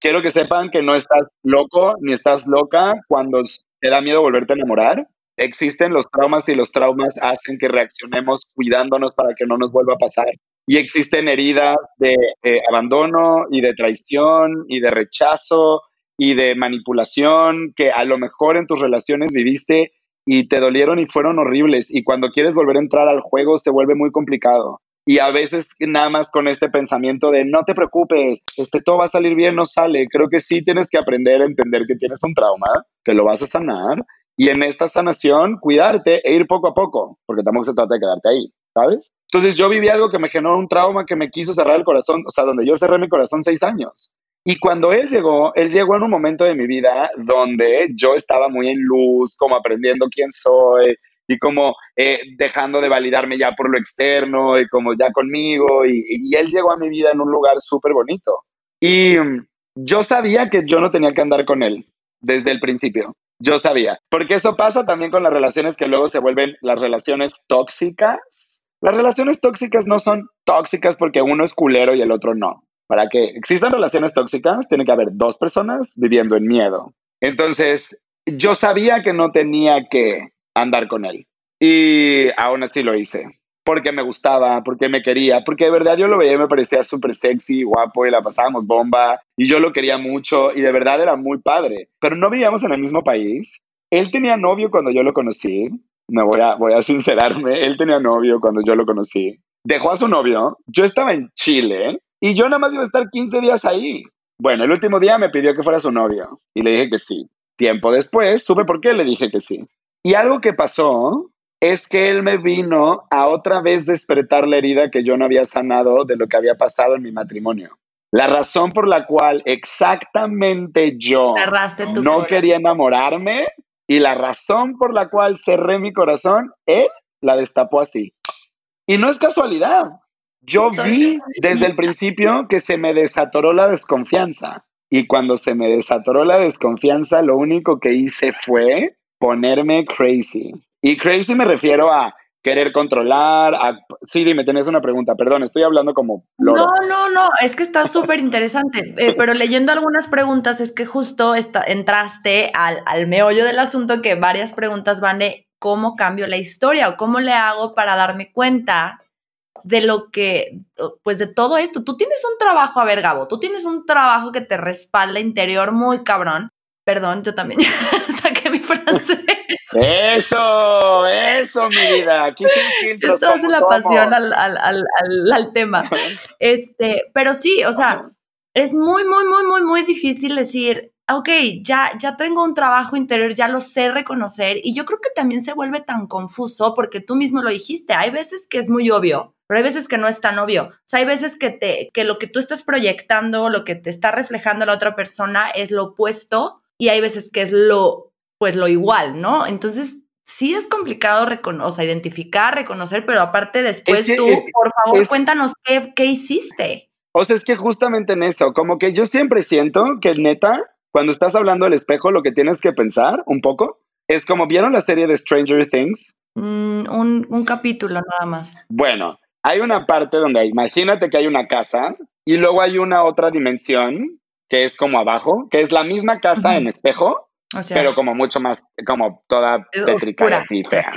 [0.00, 3.42] Quiero que sepan que no estás loco ni estás loca cuando
[3.80, 5.06] te da miedo volverte a enamorar
[5.40, 9.94] existen los traumas y los traumas hacen que reaccionemos cuidándonos para que no nos vuelva
[9.94, 10.26] a pasar.
[10.66, 15.82] Y existen heridas de eh, abandono y de traición y de rechazo
[16.22, 19.92] y de manipulación que a lo mejor en tus relaciones viviste
[20.26, 21.90] y te dolieron y fueron horribles.
[21.90, 24.80] Y cuando quieres volver a entrar al juego se vuelve muy complicado.
[25.06, 29.06] y a veces nada más con este pensamiento de no te preocupes, este todo va
[29.06, 30.06] a salir bien, no sale.
[30.08, 32.68] Creo que sí tienes que aprender a entender que tienes un trauma,
[33.02, 34.04] que lo vas a sanar
[34.36, 38.00] y en esta sanación cuidarte e ir poco a poco, porque tampoco se trata de
[38.00, 39.10] quedarte ahí, ¿sabes?
[39.32, 42.22] Entonces yo viví algo que me generó un trauma que me quiso cerrar el corazón,
[42.26, 44.12] o sea, donde yo cerré mi corazón seis años.
[44.44, 48.48] Y cuando él llegó, él llegó en un momento de mi vida donde yo estaba
[48.48, 50.96] muy en luz, como aprendiendo quién soy
[51.28, 55.84] y como eh, dejando de validarme ya por lo externo y como ya conmigo.
[55.84, 58.44] Y, y él llegó a mi vida en un lugar súper bonito.
[58.80, 59.16] Y
[59.74, 61.86] yo sabía que yo no tenía que andar con él
[62.20, 63.14] desde el principio.
[63.38, 63.98] Yo sabía.
[64.08, 68.62] Porque eso pasa también con las relaciones que luego se vuelven las relaciones tóxicas.
[68.80, 72.64] Las relaciones tóxicas no son tóxicas porque uno es culero y el otro no.
[72.90, 76.92] Para que existan relaciones tóxicas, tiene que haber dos personas viviendo en miedo.
[77.20, 81.28] Entonces, yo sabía que no tenía que andar con él.
[81.60, 83.38] Y aún así lo hice.
[83.62, 86.82] Porque me gustaba, porque me quería, porque de verdad yo lo veía y me parecía
[86.82, 89.20] súper sexy, guapo y la pasábamos bomba.
[89.36, 91.90] Y yo lo quería mucho y de verdad era muy padre.
[92.00, 93.60] Pero no vivíamos en el mismo país.
[93.90, 95.70] Él tenía novio cuando yo lo conocí.
[96.08, 97.60] Me voy a, voy a sincerarme.
[97.62, 99.38] Él tenía novio cuando yo lo conocí.
[99.62, 100.58] Dejó a su novio.
[100.66, 104.04] Yo estaba en Chile y yo nada más iba a estar 15 días ahí.
[104.38, 107.28] Bueno, el último día me pidió que fuera su novio y le dije que sí.
[107.56, 109.66] Tiempo después, supe por qué le dije que sí.
[110.02, 111.30] Y algo que pasó
[111.60, 115.44] es que él me vino a otra vez despertar la herida que yo no había
[115.44, 117.78] sanado de lo que había pasado en mi matrimonio.
[118.12, 121.34] La razón por la cual exactamente yo
[122.02, 123.46] no quería enamorarme
[123.86, 126.88] y la razón por la cual cerré mi corazón, él
[127.20, 128.14] la destapó así.
[128.86, 129.90] Y no es casualidad.
[130.42, 134.64] Yo vi desde el principio que se me desatoró la desconfianza.
[134.88, 140.52] Y cuando se me desatoró la desconfianza, lo único que hice fue ponerme crazy.
[140.82, 143.54] Y crazy me refiero a querer controlar.
[143.54, 143.78] A...
[144.06, 145.14] Sí, dime, tenés una pregunta.
[145.14, 146.24] Perdón, estoy hablando como...
[146.38, 146.54] No,
[146.88, 148.94] no, no, es que está súper interesante.
[148.96, 154.14] Eh, pero leyendo algunas preguntas, es que justo entraste al, al meollo del asunto que
[154.14, 159.02] varias preguntas van de cómo cambio la historia o cómo le hago para darme cuenta
[159.64, 160.60] de lo que,
[161.02, 161.84] pues de todo esto.
[161.84, 165.72] Tú tienes un trabajo, a ver, Gabo, tú tienes un trabajo que te respalda interior
[165.72, 166.50] muy cabrón.
[166.84, 167.60] Perdón, yo también
[168.22, 169.20] saqué mi francés.
[169.72, 172.24] Eso, eso, mi vida.
[172.24, 173.14] Aquí sin filtros.
[173.14, 174.84] Esto hace la pasión al, al, al,
[175.32, 175.88] al, tema.
[176.38, 178.02] Este, pero sí, o sea,
[178.54, 181.28] es muy, muy, muy, muy, muy difícil decir, ok,
[181.62, 184.58] ya, ya tengo un trabajo interior, ya lo sé reconocer.
[184.62, 187.94] Y yo creo que también se vuelve tan confuso porque tú mismo lo dijiste.
[187.94, 190.68] Hay veces que es muy obvio pero hay veces que no es tan obvio.
[190.68, 193.90] O sea, hay veces que, te, que lo que tú estás proyectando, lo que te
[193.90, 198.54] está reflejando la otra persona es lo opuesto y hay veces que es lo, pues
[198.54, 199.48] lo igual, ¿no?
[199.48, 201.26] Entonces, sí es complicado
[201.62, 206.88] o sea, identificar, reconocer, pero aparte después tú, por favor, cuéntanos qué, qué hiciste.
[207.10, 211.12] O sea, es que justamente en eso, como que yo siempre siento que neta, cuando
[211.12, 214.80] estás hablando del espejo, lo que tienes que pensar un poco es como, ¿vieron la
[214.80, 216.16] serie de Stranger Things?
[216.34, 218.64] Mm, un, un capítulo nada más.
[218.68, 223.30] Bueno, hay una parte donde imagínate que hay una casa y luego hay una otra
[223.30, 227.30] dimensión que es como abajo, que es la misma casa en espejo,
[227.68, 230.92] pero como mucho más, como toda tétrica, así, fea,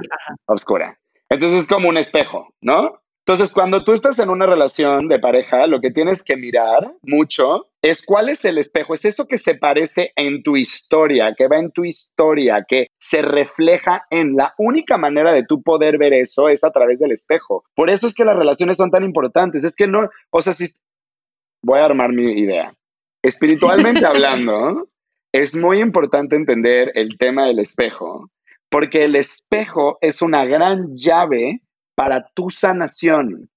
[0.46, 1.00] oscura.
[1.30, 3.03] Entonces es como un espejo, ¿no?
[3.26, 7.70] Entonces, cuando tú estás en una relación de pareja, lo que tienes que mirar mucho
[7.82, 11.58] es cuál es el espejo, es eso que se parece en tu historia, que va
[11.58, 16.50] en tu historia, que se refleja en la única manera de tú poder ver eso
[16.50, 17.64] es a través del espejo.
[17.76, 19.64] Por eso es que las relaciones son tan importantes.
[19.64, 20.66] Es que no, o sea, si
[21.64, 22.74] voy a armar mi idea.
[23.22, 24.90] Espiritualmente hablando,
[25.32, 28.30] es muy importante entender el tema del espejo,
[28.70, 31.62] porque el espejo es una gran llave
[31.96, 33.50] para tu sanación.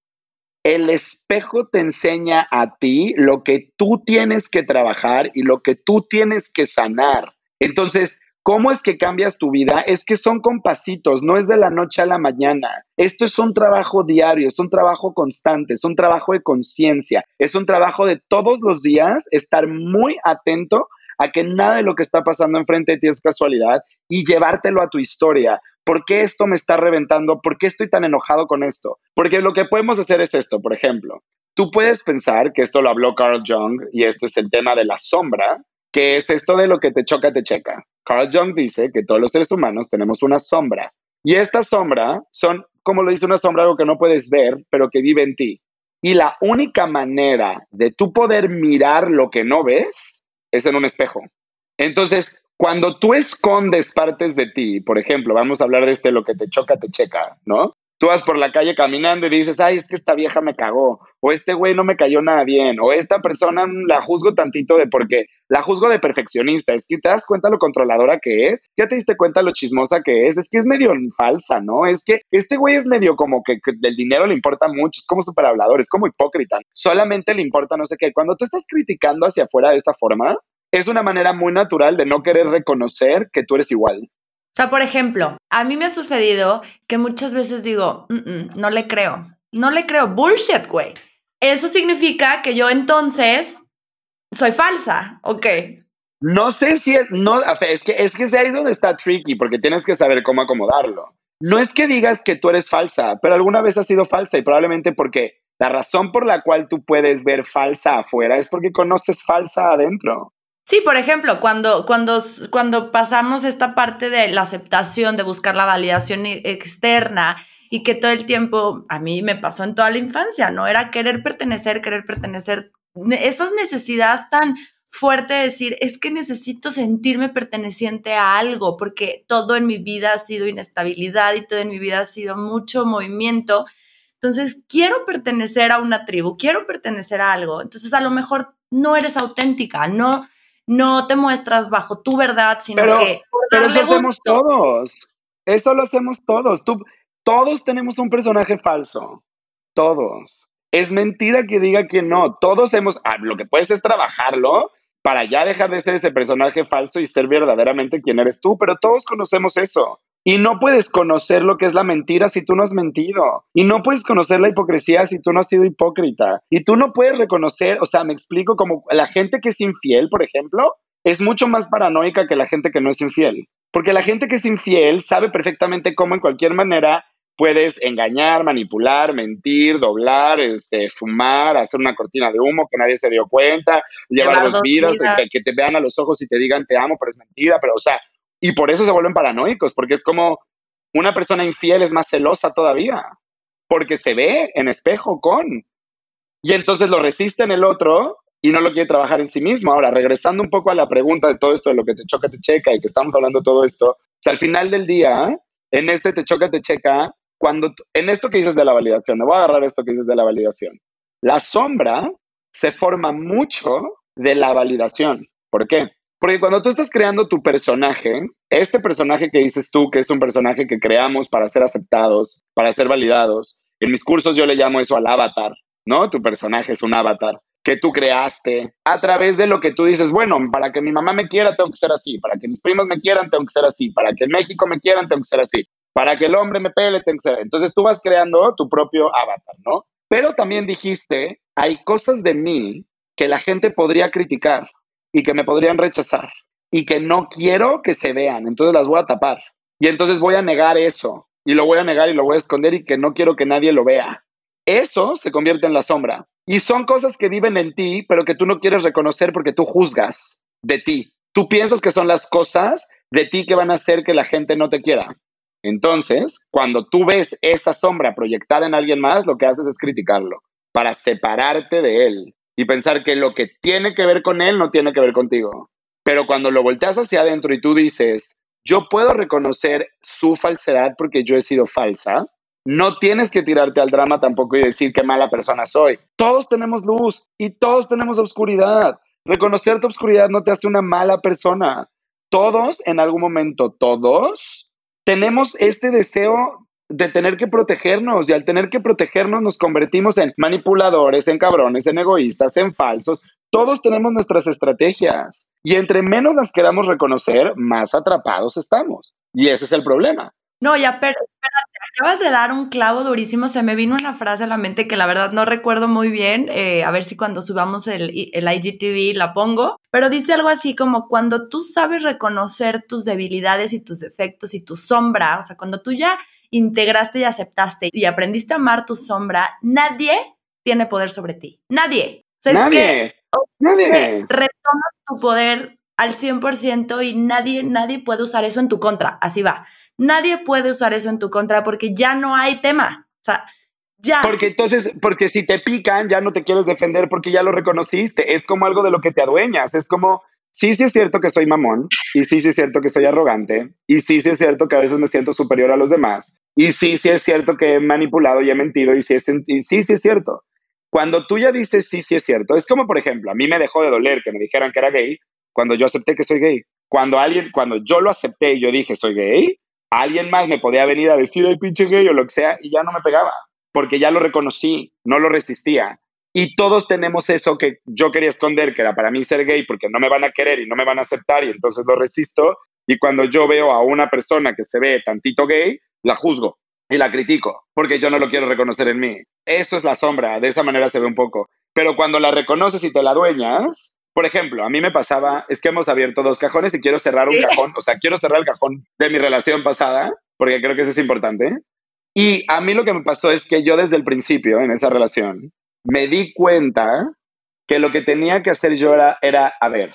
[0.64, 5.76] El espejo te enseña a ti lo que tú tienes que trabajar y lo que
[5.76, 7.34] tú tienes que sanar.
[7.60, 9.84] Entonces, ¿cómo es que cambias tu vida?
[9.86, 12.84] Es que son con pasitos, no es de la noche a la mañana.
[12.96, 17.54] Esto es un trabajo diario, es un trabajo constante, es un trabajo de conciencia, es
[17.54, 22.02] un trabajo de todos los días estar muy atento a que nada de lo que
[22.02, 25.60] está pasando enfrente de ti es casualidad y llevártelo a tu historia.
[25.86, 27.40] ¿Por qué esto me está reventando?
[27.40, 28.98] ¿Por qué estoy tan enojado con esto?
[29.14, 31.22] Porque lo que podemos hacer es esto, por ejemplo.
[31.54, 34.84] Tú puedes pensar que esto lo habló Carl Jung y esto es el tema de
[34.84, 37.84] la sombra, que es esto de lo que te choca, te checa.
[38.04, 40.92] Carl Jung dice que todos los seres humanos tenemos una sombra.
[41.22, 44.90] Y esta sombra son, como lo dice una sombra, algo que no puedes ver, pero
[44.90, 45.60] que vive en ti.
[46.02, 50.84] Y la única manera de tú poder mirar lo que no ves es en un
[50.84, 51.20] espejo.
[51.78, 56.24] Entonces, cuando tú escondes partes de ti, por ejemplo, vamos a hablar de este lo
[56.24, 57.74] que te choca, te checa, ¿no?
[57.98, 61.00] Tú vas por la calle caminando y dices, ay, es que esta vieja me cagó,
[61.20, 64.86] o este güey no me cayó nada bien, o esta persona la juzgo tantito de
[64.86, 66.74] porque la juzgo de perfeccionista.
[66.74, 70.02] Es que te das cuenta lo controladora que es, ya te diste cuenta lo chismosa
[70.02, 71.86] que es, es que es medio falsa, ¿no?
[71.86, 75.06] Es que este güey es medio como que, que del dinero le importa mucho, es
[75.06, 78.12] como súper hablador, es como hipócrita, solamente le importa no sé qué.
[78.12, 80.36] Cuando tú estás criticando hacia afuera de esa forma,
[80.72, 84.08] es una manera muy natural de no querer reconocer que tú eres igual.
[84.08, 88.06] O sea, por ejemplo, a mí me ha sucedido que muchas veces digo,
[88.56, 90.94] no le creo, no le creo, bullshit, güey.
[91.40, 93.56] Eso significa que yo entonces
[94.32, 95.46] soy falsa, ok.
[96.20, 99.58] No sé si es, no, es que es que es ahí donde está tricky, porque
[99.58, 101.14] tienes que saber cómo acomodarlo.
[101.40, 104.42] No es que digas que tú eres falsa, pero alguna vez has sido falsa y
[104.42, 109.22] probablemente porque la razón por la cual tú puedes ver falsa afuera es porque conoces
[109.22, 110.32] falsa adentro.
[110.68, 115.64] Sí, por ejemplo, cuando, cuando, cuando pasamos esta parte de la aceptación, de buscar la
[115.64, 117.36] validación e, externa
[117.70, 120.66] y que todo el tiempo, a mí me pasó en toda la infancia, ¿no?
[120.66, 122.72] Era querer pertenecer, querer pertenecer.
[123.12, 124.56] Esa necesidad tan
[124.88, 130.14] fuerte de decir, es que necesito sentirme perteneciente a algo, porque todo en mi vida
[130.14, 133.66] ha sido inestabilidad y todo en mi vida ha sido mucho movimiento.
[134.14, 137.62] Entonces, quiero pertenecer a una tribu, quiero pertenecer a algo.
[137.62, 140.26] Entonces, a lo mejor no eres auténtica, no,
[140.66, 143.22] no te muestras bajo tu verdad, sino que...
[143.50, 145.14] Pero eso hacemos todos.
[145.44, 146.64] Eso lo hacemos todos.
[146.64, 146.84] Tú,
[147.22, 149.22] todos tenemos un personaje falso.
[149.74, 150.48] Todos.
[150.72, 152.36] Es mentira que diga que no.
[152.40, 153.00] Todos hemos...
[153.04, 154.70] Ah, lo que puedes es trabajarlo
[155.02, 158.76] para ya dejar de ser ese personaje falso y ser verdaderamente quien eres tú, pero
[158.76, 160.00] todos conocemos eso.
[160.28, 163.44] Y no puedes conocer lo que es la mentira si tú no has mentido.
[163.54, 166.42] Y no puedes conocer la hipocresía si tú no has sido hipócrita.
[166.50, 170.08] Y tú no puedes reconocer, o sea, me explico, como la gente que es infiel,
[170.08, 173.46] por ejemplo, es mucho más paranoica que la gente que no es infiel.
[173.72, 177.04] Porque la gente que es infiel sabe perfectamente cómo en cualquier manera
[177.36, 183.10] puedes engañar, manipular, mentir, doblar, este, fumar, hacer una cortina de humo que nadie se
[183.10, 186.66] dio cuenta, llevar, dos vidas, que, que, te vean a los ojos y te digan
[186.66, 188.00] te amo, pero es mentira, pero o sea,
[188.40, 190.38] y por eso se vuelven paranoicos, porque es como
[190.94, 193.04] una persona infiel es más celosa todavía,
[193.68, 195.64] porque se ve en espejo con.
[196.42, 199.72] Y entonces lo resiste en el otro y no lo quiere trabajar en sí mismo.
[199.72, 202.28] Ahora, regresando un poco a la pregunta de todo esto, de lo que te choca,
[202.28, 205.26] te checa y que estamos hablando todo esto, al final del día,
[205.70, 209.24] en este te choca, te checa, cuando, en esto que dices de la validación, me
[209.24, 210.78] voy a agarrar esto que dices de la validación.
[211.22, 212.10] La sombra
[212.52, 213.82] se forma mucho
[214.16, 215.26] de la validación.
[215.50, 215.90] ¿Por qué?
[216.18, 220.18] Porque cuando tú estás creando tu personaje, este personaje que dices tú, que es un
[220.18, 224.80] personaje que creamos para ser aceptados, para ser validados, en mis cursos yo le llamo
[224.80, 225.52] eso al avatar,
[225.84, 226.08] ¿no?
[226.08, 230.12] Tu personaje es un avatar que tú creaste a través de lo que tú dices,
[230.12, 232.86] bueno, para que mi mamá me quiera tengo que ser así, para que mis primos
[232.86, 235.40] me quieran tengo que ser así, para que en México me quieran tengo que ser
[235.40, 237.40] así, para que el hombre me pele tengo que ser.
[237.40, 239.84] Entonces tú vas creando tu propio avatar, ¿no?
[240.08, 244.70] Pero también dijiste, hay cosas de mí que la gente podría criticar
[245.16, 246.30] y que me podrían rechazar
[246.70, 249.38] y que no quiero que se vean, entonces las voy a tapar.
[249.80, 252.36] Y entonces voy a negar eso y lo voy a negar y lo voy a
[252.36, 254.24] esconder y que no quiero que nadie lo vea.
[254.66, 256.28] Eso se convierte en la sombra.
[256.44, 259.64] Y son cosas que viven en ti, pero que tú no quieres reconocer porque tú
[259.64, 261.14] juzgas de ti.
[261.32, 264.54] Tú piensas que son las cosas de ti que van a hacer que la gente
[264.54, 265.16] no te quiera.
[265.62, 270.42] Entonces, cuando tú ves esa sombra proyectada en alguien más, lo que haces es criticarlo
[270.72, 274.70] para separarte de él y pensar que lo que tiene que ver con él no
[274.70, 275.70] tiene que ver contigo.
[276.02, 281.22] Pero cuando lo volteas hacia adentro y tú dices, yo puedo reconocer su falsedad porque
[281.24, 282.26] yo he sido falsa,
[282.64, 285.98] no tienes que tirarte al drama tampoco y decir qué mala persona soy.
[286.16, 288.98] Todos tenemos luz y todos tenemos oscuridad.
[289.24, 291.88] Reconocer tu oscuridad no te hace una mala persona.
[292.28, 294.72] Todos, en algún momento, todos,
[295.04, 300.32] tenemos este deseo de tener que protegernos y al tener que protegernos nos convertimos en
[300.36, 303.22] manipuladores, en cabrones, en egoístas, en falsos.
[303.50, 309.14] Todos tenemos nuestras estrategias y entre menos las queramos reconocer, más atrapados estamos.
[309.32, 310.32] Y ese es el problema.
[310.58, 313.48] No, ya, pero espérate, acabas de dar un clavo durísimo.
[313.48, 316.48] Se me vino una frase a la mente que la verdad no recuerdo muy bien.
[316.50, 319.78] Eh, a ver si cuando subamos el, el IGTV la pongo.
[319.90, 324.64] Pero dice algo así como cuando tú sabes reconocer tus debilidades y tus defectos y
[324.64, 326.18] tu sombra, o sea, cuando tú ya
[326.50, 330.12] integraste y aceptaste y aprendiste a amar tu sombra, nadie
[330.64, 331.60] tiene poder sobre ti.
[331.68, 332.24] Nadie.
[332.44, 333.14] nadie.
[333.58, 334.26] nadie.
[334.28, 339.18] Retomas tu poder al 100% y nadie, nadie puede usar eso en tu contra.
[339.20, 339.66] Así va.
[339.98, 343.08] Nadie puede usar eso en tu contra porque ya no hay tema.
[343.08, 343.44] O sea,
[343.98, 344.20] ya.
[344.22, 348.34] Porque entonces, porque si te pican, ya no te quieres defender porque ya lo reconociste.
[348.34, 349.74] Es como algo de lo que te adueñas.
[349.74, 350.22] Es como,
[350.56, 353.70] sí, sí es cierto que soy mamón, y sí, sí es cierto que soy arrogante,
[353.86, 356.70] y sí, sí es cierto que a veces me siento superior a los demás, Y
[356.70, 360.00] sí, sí es cierto que he manipulado y he mentido y sí, es, sí es
[360.00, 360.42] cierto.
[360.90, 363.58] Cuando tú ya dices sí, sí es cierto, es como por ejemplo, a mí me
[363.58, 365.18] dejó de doler que me dijeran que era gay
[365.52, 366.62] cuando yo acepté que soy gay.
[366.88, 369.58] Cuando alguien, cuando yo lo acepté y yo dije soy gay,
[369.90, 372.70] alguien más me podía venir a decir, ay, pinche gay o lo que sea, y
[372.70, 373.32] ya no me pegaba,
[373.72, 375.98] porque ya lo reconocí, no lo resistía.
[376.38, 379.88] Y todos tenemos eso que yo quería esconder, que era para mí ser gay, porque
[379.88, 382.58] no me van a querer y no me van a aceptar, y entonces lo resisto.
[382.86, 386.58] Y cuando yo veo a una persona que se ve tantito gay, la juzgo
[386.90, 389.16] y la critico, porque yo no lo quiero reconocer en mí.
[389.46, 391.48] Eso es la sombra, de esa manera se ve un poco.
[391.72, 395.62] Pero cuando la reconoces y te la dueñas, por ejemplo, a mí me pasaba, es
[395.62, 398.44] que hemos abierto dos cajones y quiero cerrar un cajón, o sea, quiero cerrar el
[398.44, 401.50] cajón de mi relación pasada, porque creo que eso es importante.
[402.12, 404.90] Y a mí lo que me pasó es que yo desde el principio en esa
[404.90, 405.50] relación
[405.86, 407.12] me di cuenta
[407.66, 409.94] que lo que tenía que hacer yo era, era a ver,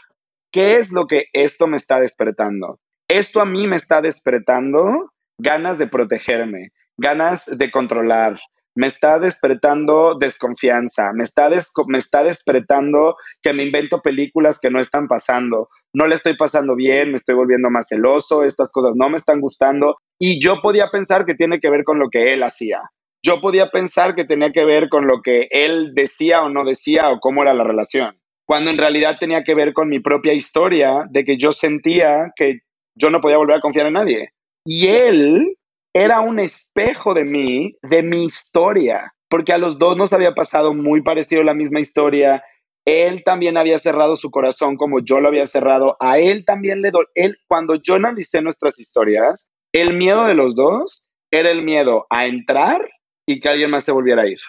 [0.51, 2.79] ¿qué es lo que esto me está despertando?
[3.07, 8.39] Esto a mí me está despertando ganas de protegerme, ganas de controlar,
[8.75, 11.49] me está despertando desconfianza, me está,
[11.87, 16.75] me está despertando que me invento películas que no están pasando, no le estoy pasando
[16.75, 20.89] bien, me estoy volviendo más celoso, estas cosas no me están gustando y yo podía
[20.89, 22.79] pensar que tiene que ver con lo que él hacía.
[23.23, 27.11] Yo podía pensar que tenía que ver con lo que él decía o no decía
[27.11, 31.05] o cómo era la relación, cuando en realidad tenía que ver con mi propia historia
[31.09, 32.61] de que yo sentía que
[32.95, 34.33] yo no podía volver a confiar en nadie.
[34.65, 35.55] Y él
[35.93, 40.73] era un espejo de mí, de mi historia, porque a los dos nos había pasado
[40.73, 42.43] muy parecido la misma historia.
[42.85, 45.95] Él también había cerrado su corazón como yo lo había cerrado.
[45.99, 51.07] A él también le él cuando yo analicé nuestras historias, el miedo de los dos
[51.31, 52.89] era el miedo a entrar
[53.25, 54.39] y que alguien más se volviera a ir.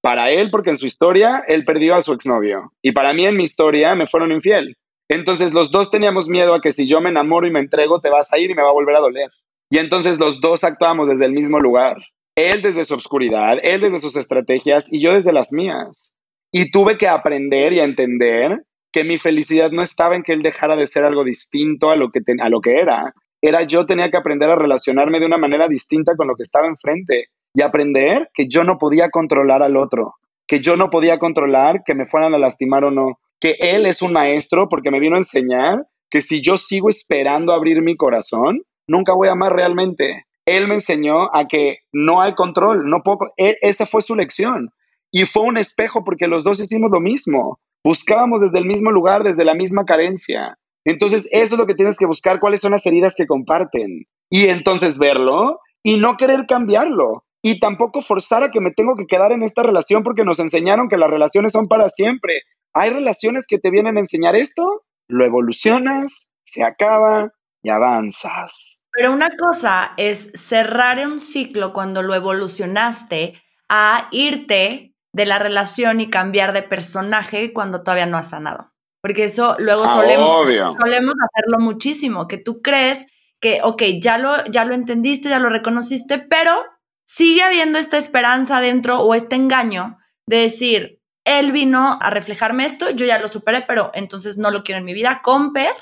[0.00, 2.72] Para él, porque en su historia él perdió a su exnovio.
[2.82, 4.76] Y para mí en mi historia me fueron infiel.
[5.08, 8.10] Entonces los dos teníamos miedo a que si yo me enamoro y me entrego, te
[8.10, 9.30] vas a ir y me va a volver a doler.
[9.70, 11.96] Y entonces los dos actuamos desde el mismo lugar.
[12.36, 16.16] Él desde su obscuridad, él desde sus estrategias y yo desde las mías.
[16.52, 18.62] Y tuve que aprender y entender
[18.92, 22.10] que mi felicidad no estaba en que él dejara de ser algo distinto a lo
[22.10, 23.12] que, a lo que era.
[23.42, 26.66] Era yo tenía que aprender a relacionarme de una manera distinta con lo que estaba
[26.66, 30.14] enfrente y aprender que yo no podía controlar al otro,
[30.46, 34.02] que yo no podía controlar que me fueran a lastimar o no, que él es
[34.02, 38.62] un maestro porque me vino a enseñar que si yo sigo esperando abrir mi corazón,
[38.88, 40.24] nunca voy a amar realmente.
[40.46, 44.70] Él me enseñó a que no hay control, no puedo, esa fue su lección.
[45.10, 47.58] Y fue un espejo porque los dos hicimos lo mismo.
[47.84, 50.56] Buscábamos desde el mismo lugar, desde la misma carencia.
[50.84, 54.06] Entonces, eso es lo que tienes que buscar, cuáles son las heridas que comparten.
[54.30, 57.24] Y entonces verlo y no querer cambiarlo.
[57.42, 60.88] Y tampoco forzar a que me tengo que quedar en esta relación porque nos enseñaron
[60.88, 62.42] que las relaciones son para siempre.
[62.74, 67.32] Hay relaciones que te vienen a enseñar esto, lo evolucionas, se acaba
[67.62, 68.80] y avanzas.
[68.92, 76.00] Pero una cosa es cerrar un ciclo cuando lo evolucionaste a irte de la relación
[76.00, 78.72] y cambiar de personaje cuando todavía no has sanado.
[79.00, 83.06] Porque eso luego ah, solemos, solemos hacerlo muchísimo, que tú crees
[83.40, 86.64] que, ok, ya lo, ya lo entendiste, ya lo reconociste, pero
[87.08, 92.90] sigue habiendo esta esperanza dentro o este engaño de decir, él vino a reflejarme esto,
[92.90, 95.20] yo ya lo superé, pero entonces no lo quiero en mi vida.
[95.22, 95.72] Comper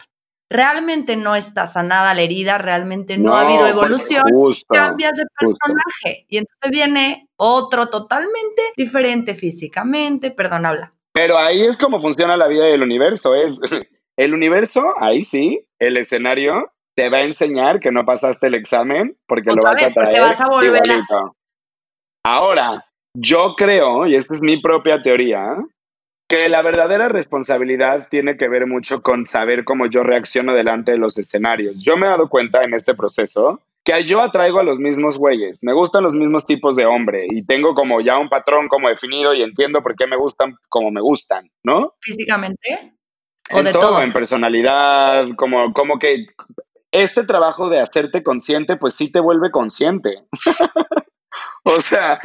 [0.49, 4.23] realmente no está sanada la herida, realmente no, ha habido evolución,
[4.69, 10.95] cambias de personaje y entonces viene otro totalmente diferente físicamente, perdón, habla.
[11.13, 13.59] Pero ahí es como funciona la vida del universo, es
[14.17, 19.17] el universo, ahí sí, el escenario te va a enseñar que no pasaste el examen
[19.27, 20.81] porque lo vas a traer vas a volver
[22.25, 22.85] Ahora,
[23.15, 25.57] yo creo, y esta es mi propia teoría,
[26.29, 30.99] que la verdadera responsabilidad tiene que ver mucho con saber cómo yo reacciono delante de
[30.99, 31.81] los escenarios.
[31.85, 35.63] Yo me he dado cuenta en este proceso que yo atraigo a los mismos güeyes,
[35.63, 39.33] me gustan los mismos tipos de hombre y tengo como ya un patrón como definido
[39.33, 41.95] y entiendo por qué me gustan como me gustan, ¿no?
[42.01, 42.95] Físicamente.
[43.53, 46.27] ¿O en de todo, en personalidad, como, como que
[47.03, 50.25] este trabajo de hacerte consciente, pues sí te vuelve consciente.
[51.69, 52.17] O sea,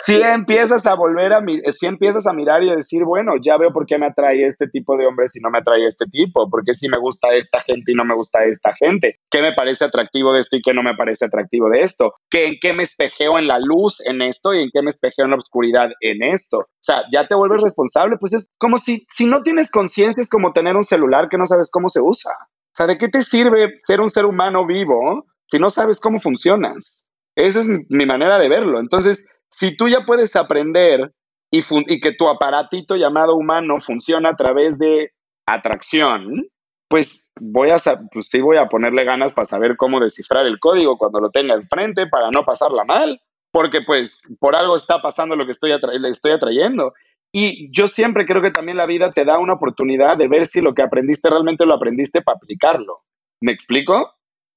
[0.00, 3.72] si empiezas a volver a si empiezas a mirar y a decir, bueno, ya veo
[3.72, 6.74] por qué me atrae este tipo de hombres y no me atrae este tipo, porque
[6.74, 10.34] si me gusta esta gente y no me gusta esta gente, qué me parece atractivo
[10.34, 13.38] de esto y qué no me parece atractivo de esto, ¿Qué, en qué me espejeo
[13.38, 16.58] en la luz en esto y en qué me espejeo en la oscuridad en esto.
[16.58, 20.28] O sea, ya te vuelves responsable, pues es como si si no tienes conciencia es
[20.28, 22.32] como tener un celular que no sabes cómo se usa.
[22.70, 26.20] O sea, ¿de qué te sirve ser un ser humano vivo si no sabes cómo
[26.20, 27.08] funcionas?
[27.36, 28.80] Esa es mi manera de verlo.
[28.80, 31.12] Entonces, si tú ya puedes aprender
[31.50, 35.10] y, que tu aparatito llamado humano funciona a través de
[35.46, 36.46] atracción,
[36.88, 37.76] pues voy a,
[38.12, 41.54] pues sí voy a ponerle ganas para saber cómo descifrar el código cuando lo tenga
[41.54, 43.20] enfrente para no pasarla mal,
[43.52, 45.72] porque pues por algo está pasando lo que estoy,
[46.08, 46.92] estoy atrayendo.
[47.32, 50.60] Y yo siempre creo que también la vida te da una oportunidad de ver si
[50.60, 53.02] lo que aprendiste realmente lo aprendiste para aplicarlo.
[53.40, 54.14] ¿Me explico?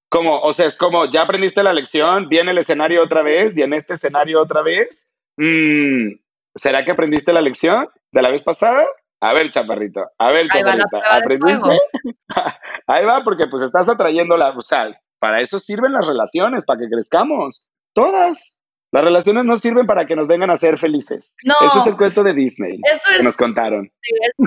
[0.09, 3.61] Como, o sea, es como, ya aprendiste la lección, viene el escenario otra vez y
[3.61, 5.11] en este escenario otra vez.
[5.37, 6.13] Mm,
[6.55, 8.85] ¿Será que aprendiste la lección de la vez pasada?
[9.21, 11.71] A ver, chaparrito, a ver, chaparrita, ¿aprendiste?
[12.87, 16.81] Ahí va, porque pues estás atrayendo la, o sea, para eso sirven las relaciones, para
[16.81, 17.65] que crezcamos.
[17.93, 18.59] Todas.
[18.93, 21.35] Las relaciones no sirven para que nos vengan a ser felices.
[21.43, 21.55] No.
[21.65, 22.79] Ese es el cuento de Disney
[23.17, 23.91] que nos contaron.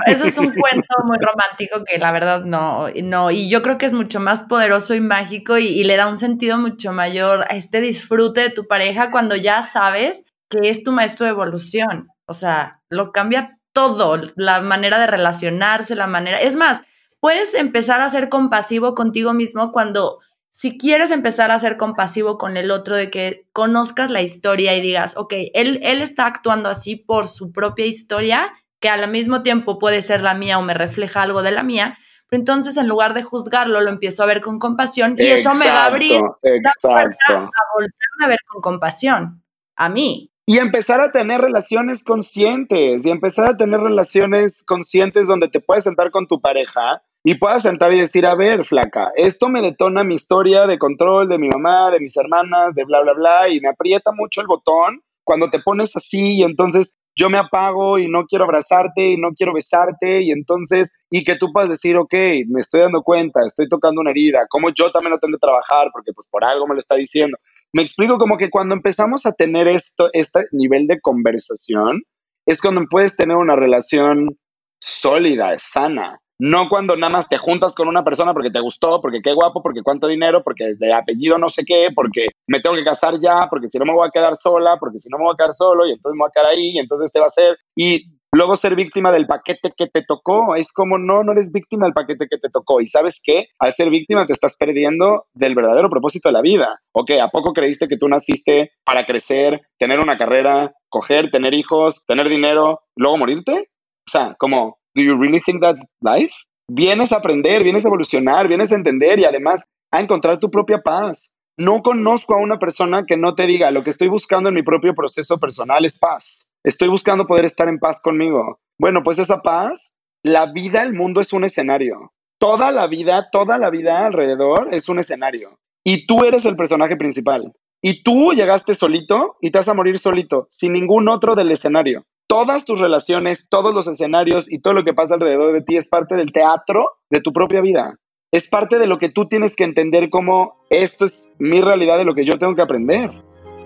[0.05, 3.29] eso, es un cuento muy romántico que la verdad no, no.
[3.29, 6.57] Y yo creo que es mucho más poderoso y mágico y le da un sentido
[6.57, 11.25] mucho mayor a este disfrute de tu pareja cuando ya sabes que es tu maestro
[11.25, 12.07] de evolución.
[12.25, 16.39] O sea, lo cambia todo, la manera de relacionarse, la manera...
[16.39, 16.81] Es más,
[17.19, 20.19] puedes empezar a ser compasivo contigo mismo cuando,
[20.57, 24.81] si quieres empezar a ser compasivo con el otro, de que conozcas la historia y
[24.81, 29.77] digas, ok, él, él está actuando así por su propia historia, que al mismo tiempo
[29.77, 33.13] puede ser la mía o me refleja algo de la mía, pero entonces en lugar
[33.13, 37.63] de juzgarlo, lo empiezo a ver con compasión y eso me va a abrir a
[37.75, 39.43] volverme a ver con compasión
[39.75, 40.31] a mí.
[40.47, 45.83] Y empezar a tener relaciones conscientes, y empezar a tener relaciones conscientes donde te puedes
[45.83, 50.05] sentar con tu pareja y puedas sentar y decir, a ver, flaca, esto me detona
[50.05, 53.59] mi historia de control de mi mamá, de mis hermanas, de bla, bla, bla, y
[53.59, 58.09] me aprieta mucho el botón cuando te pones así y entonces yo me apago y
[58.09, 62.13] no quiero abrazarte y no quiero besarte y entonces, y que tú puedas decir, ok,
[62.47, 65.89] me estoy dando cuenta, estoy tocando una herida, como yo también lo tengo que trabajar
[65.91, 67.37] porque pues por algo me lo está diciendo.
[67.73, 72.03] Me explico como que cuando empezamos a tener esto, este nivel de conversación,
[72.45, 74.39] es cuando puedes tener una relación
[74.79, 76.21] sólida, sana.
[76.39, 79.61] No cuando nada más te juntas con una persona porque te gustó, porque qué guapo,
[79.63, 83.47] porque cuánto dinero, porque de apellido no sé qué, porque me tengo que casar ya,
[83.49, 85.53] porque si no me voy a quedar sola, porque si no me voy a quedar
[85.53, 87.57] solo y entonces me voy a quedar ahí y entonces te va a hacer.
[87.75, 90.55] Y luego ser víctima del paquete que te tocó.
[90.55, 92.81] Es como, no, no eres víctima del paquete que te tocó.
[92.81, 93.47] Y sabes qué?
[93.59, 96.79] Al ser víctima te estás perdiendo del verdadero propósito de la vida.
[96.93, 102.03] Ok, ¿a poco creíste que tú naciste para crecer, tener una carrera, coger, tener hijos,
[102.05, 103.69] tener dinero, luego morirte?
[104.07, 106.33] O sea, como, ¿do you really think that's life?
[106.67, 110.79] Vienes a aprender, vienes a evolucionar, vienes a entender y además a encontrar tu propia
[110.79, 111.37] paz.
[111.57, 114.63] No conozco a una persona que no te diga, lo que estoy buscando en mi
[114.63, 118.59] propio proceso personal es paz Estoy buscando poder estar en paz conmigo.
[118.77, 122.11] Bueno, pues esa paz, la vida, el mundo es un escenario.
[122.39, 125.59] Toda la vida, toda la vida alrededor es un escenario.
[125.85, 127.53] Y tú eres el personaje principal.
[127.81, 132.03] Y tú llegaste solito y te vas a morir solito, sin ningún otro del escenario.
[132.27, 135.87] Todas tus relaciones, todos los escenarios y todo lo que pasa alrededor de ti es
[135.87, 137.97] parte del teatro de tu propia vida.
[138.33, 142.03] Es parte de lo que tú tienes que entender como esto es mi realidad de
[142.03, 143.11] lo que yo tengo que aprender.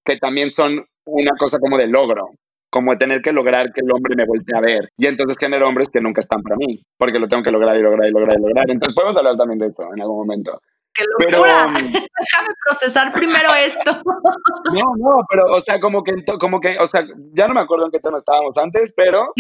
[0.05, 2.31] que también son una cosa como de logro,
[2.71, 4.89] como de tener que lograr que el hombre me voltee a ver.
[4.97, 7.83] Y entonces genera hombres que nunca están para mí, porque lo tengo que lograr y
[7.83, 8.71] lograr y lograr y lograr.
[8.71, 10.61] Entonces podemos hablar también de eso en algún momento.
[10.97, 11.67] ¡Qué locura!
[11.67, 14.03] Um, Déjame procesar primero esto.
[14.73, 17.87] No, no, pero, o sea, como que, como que, o sea, ya no me acuerdo
[17.87, 19.33] en qué tema estábamos antes, pero...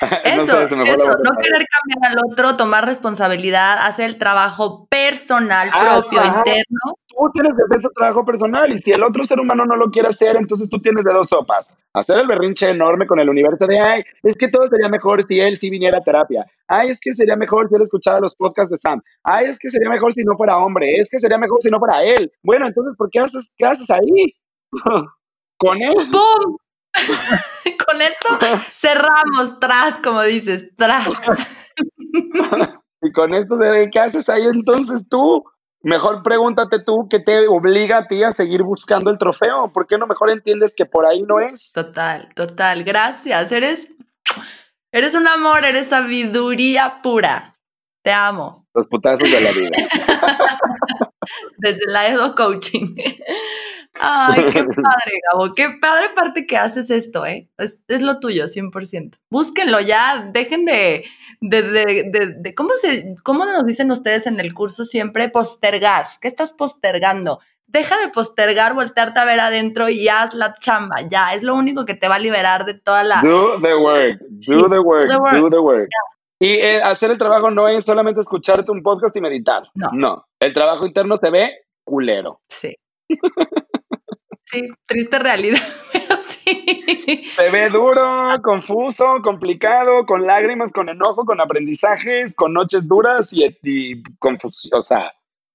[0.24, 6.98] Eso, eso, no querer cambiar al otro, tomar responsabilidad, hacer el trabajo personal, propio, interno.
[7.06, 9.90] Tú tienes que hacer tu trabajo personal y si el otro ser humano no lo
[9.90, 11.72] quiere hacer, entonces tú tienes de dos sopas.
[11.92, 15.40] Hacer el berrinche enorme con el universo de, ay, es que todo sería mejor si
[15.40, 16.44] él sí viniera a terapia.
[16.66, 19.00] Ay, es que sería mejor si él escuchara los podcasts de Sam.
[19.22, 20.92] Ay, es que sería mejor si no fuera hombre.
[20.98, 22.32] Es que sería mejor si no fuera él.
[22.42, 24.34] Bueno, entonces, ¿por qué haces, qué haces ahí?
[25.58, 25.94] con él.
[26.10, 26.56] ¡Bum!
[27.86, 28.28] con esto
[28.72, 31.06] cerramos, tras, como dices, tras.
[33.02, 33.58] y con esto,
[33.92, 35.44] ¿qué haces ahí entonces tú?
[35.82, 39.70] Mejor pregúntate tú qué te obliga a ti a seguir buscando el trofeo.
[39.70, 41.72] ¿Por qué no mejor entiendes que por ahí no es?
[41.72, 42.84] Total, total.
[42.84, 43.52] Gracias.
[43.52, 43.88] Eres,
[44.90, 47.54] eres un amor, eres sabiduría pura.
[48.02, 48.66] Te amo.
[48.74, 49.76] Los putazos de la vida.
[51.58, 52.94] Desde la Edo Coaching.
[54.00, 55.54] Ay, qué padre, Gabo.
[55.54, 57.48] Qué padre parte que haces esto, ¿eh?
[57.58, 59.18] Es, es lo tuyo, 100%.
[59.30, 61.04] Búsquenlo ya, dejen de,
[61.40, 65.28] de, de, de, ¿cómo, se, ¿cómo nos dicen ustedes en el curso siempre?
[65.28, 66.06] Postergar.
[66.20, 67.40] ¿Qué estás postergando?
[67.66, 71.02] Deja de postergar, voltearte a ver adentro y haz la chamba.
[71.02, 73.20] Ya, es lo único que te va a liberar de toda la...
[73.22, 75.88] Do the work, do the work, do the work.
[76.38, 79.64] Y eh, hacer el trabajo no es solamente escucharte un podcast y meditar.
[79.74, 79.90] No.
[79.92, 80.26] No.
[80.38, 81.52] El trabajo interno se ve
[81.84, 82.40] culero.
[82.48, 82.76] Sí.
[84.44, 87.26] Sí, triste realidad, pero sí.
[87.36, 94.02] Se ve duro, confuso, complicado, con lágrimas, con enojo, con aprendizajes, con noches duras y,
[94.18, 94.78] confusión.
[94.78, 95.12] O sea,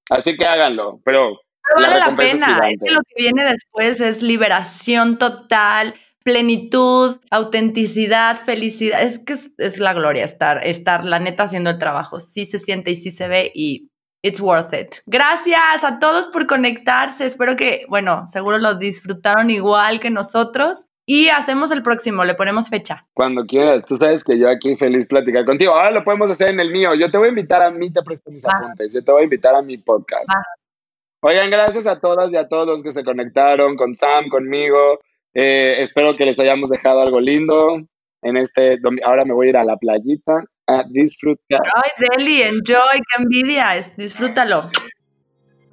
[0.09, 1.39] así que háganlo, pero.
[1.75, 2.69] vale la, pena.
[2.69, 9.01] Es, que lo que viene después es liberación total plenitud, autenticidad, felicidad.
[9.01, 12.19] Es que es, la gloria estar, estar, la neta, haciendo el trabajo.
[12.19, 13.89] Sí se siente y sí se ve y
[14.22, 14.97] It's worth it.
[15.05, 17.26] Gracias a todos por conectarse.
[17.26, 20.88] Espero que, bueno, seguro lo disfrutaron igual que nosotros.
[21.05, 23.07] Y hacemos el próximo, le ponemos fecha.
[23.13, 25.74] Cuando quieras, tú sabes que yo aquí feliz platicar contigo.
[25.74, 26.93] Ahora lo podemos hacer en el mío.
[26.93, 28.93] Yo te voy a invitar a mí, te presto mis apuntes.
[28.93, 30.30] Yo te voy a invitar a mi podcast.
[31.22, 34.99] Oigan, gracias a todas y a todos los que se conectaron con Sam, conmigo.
[35.34, 37.82] Eh, espero que les hayamos dejado algo lindo
[38.22, 38.78] en este.
[39.03, 40.43] Ahora me voy a ir a la playita
[40.89, 41.61] disfrutar.
[41.76, 44.63] Ay, Deli, enjoy, qué envidia, disfrútalo.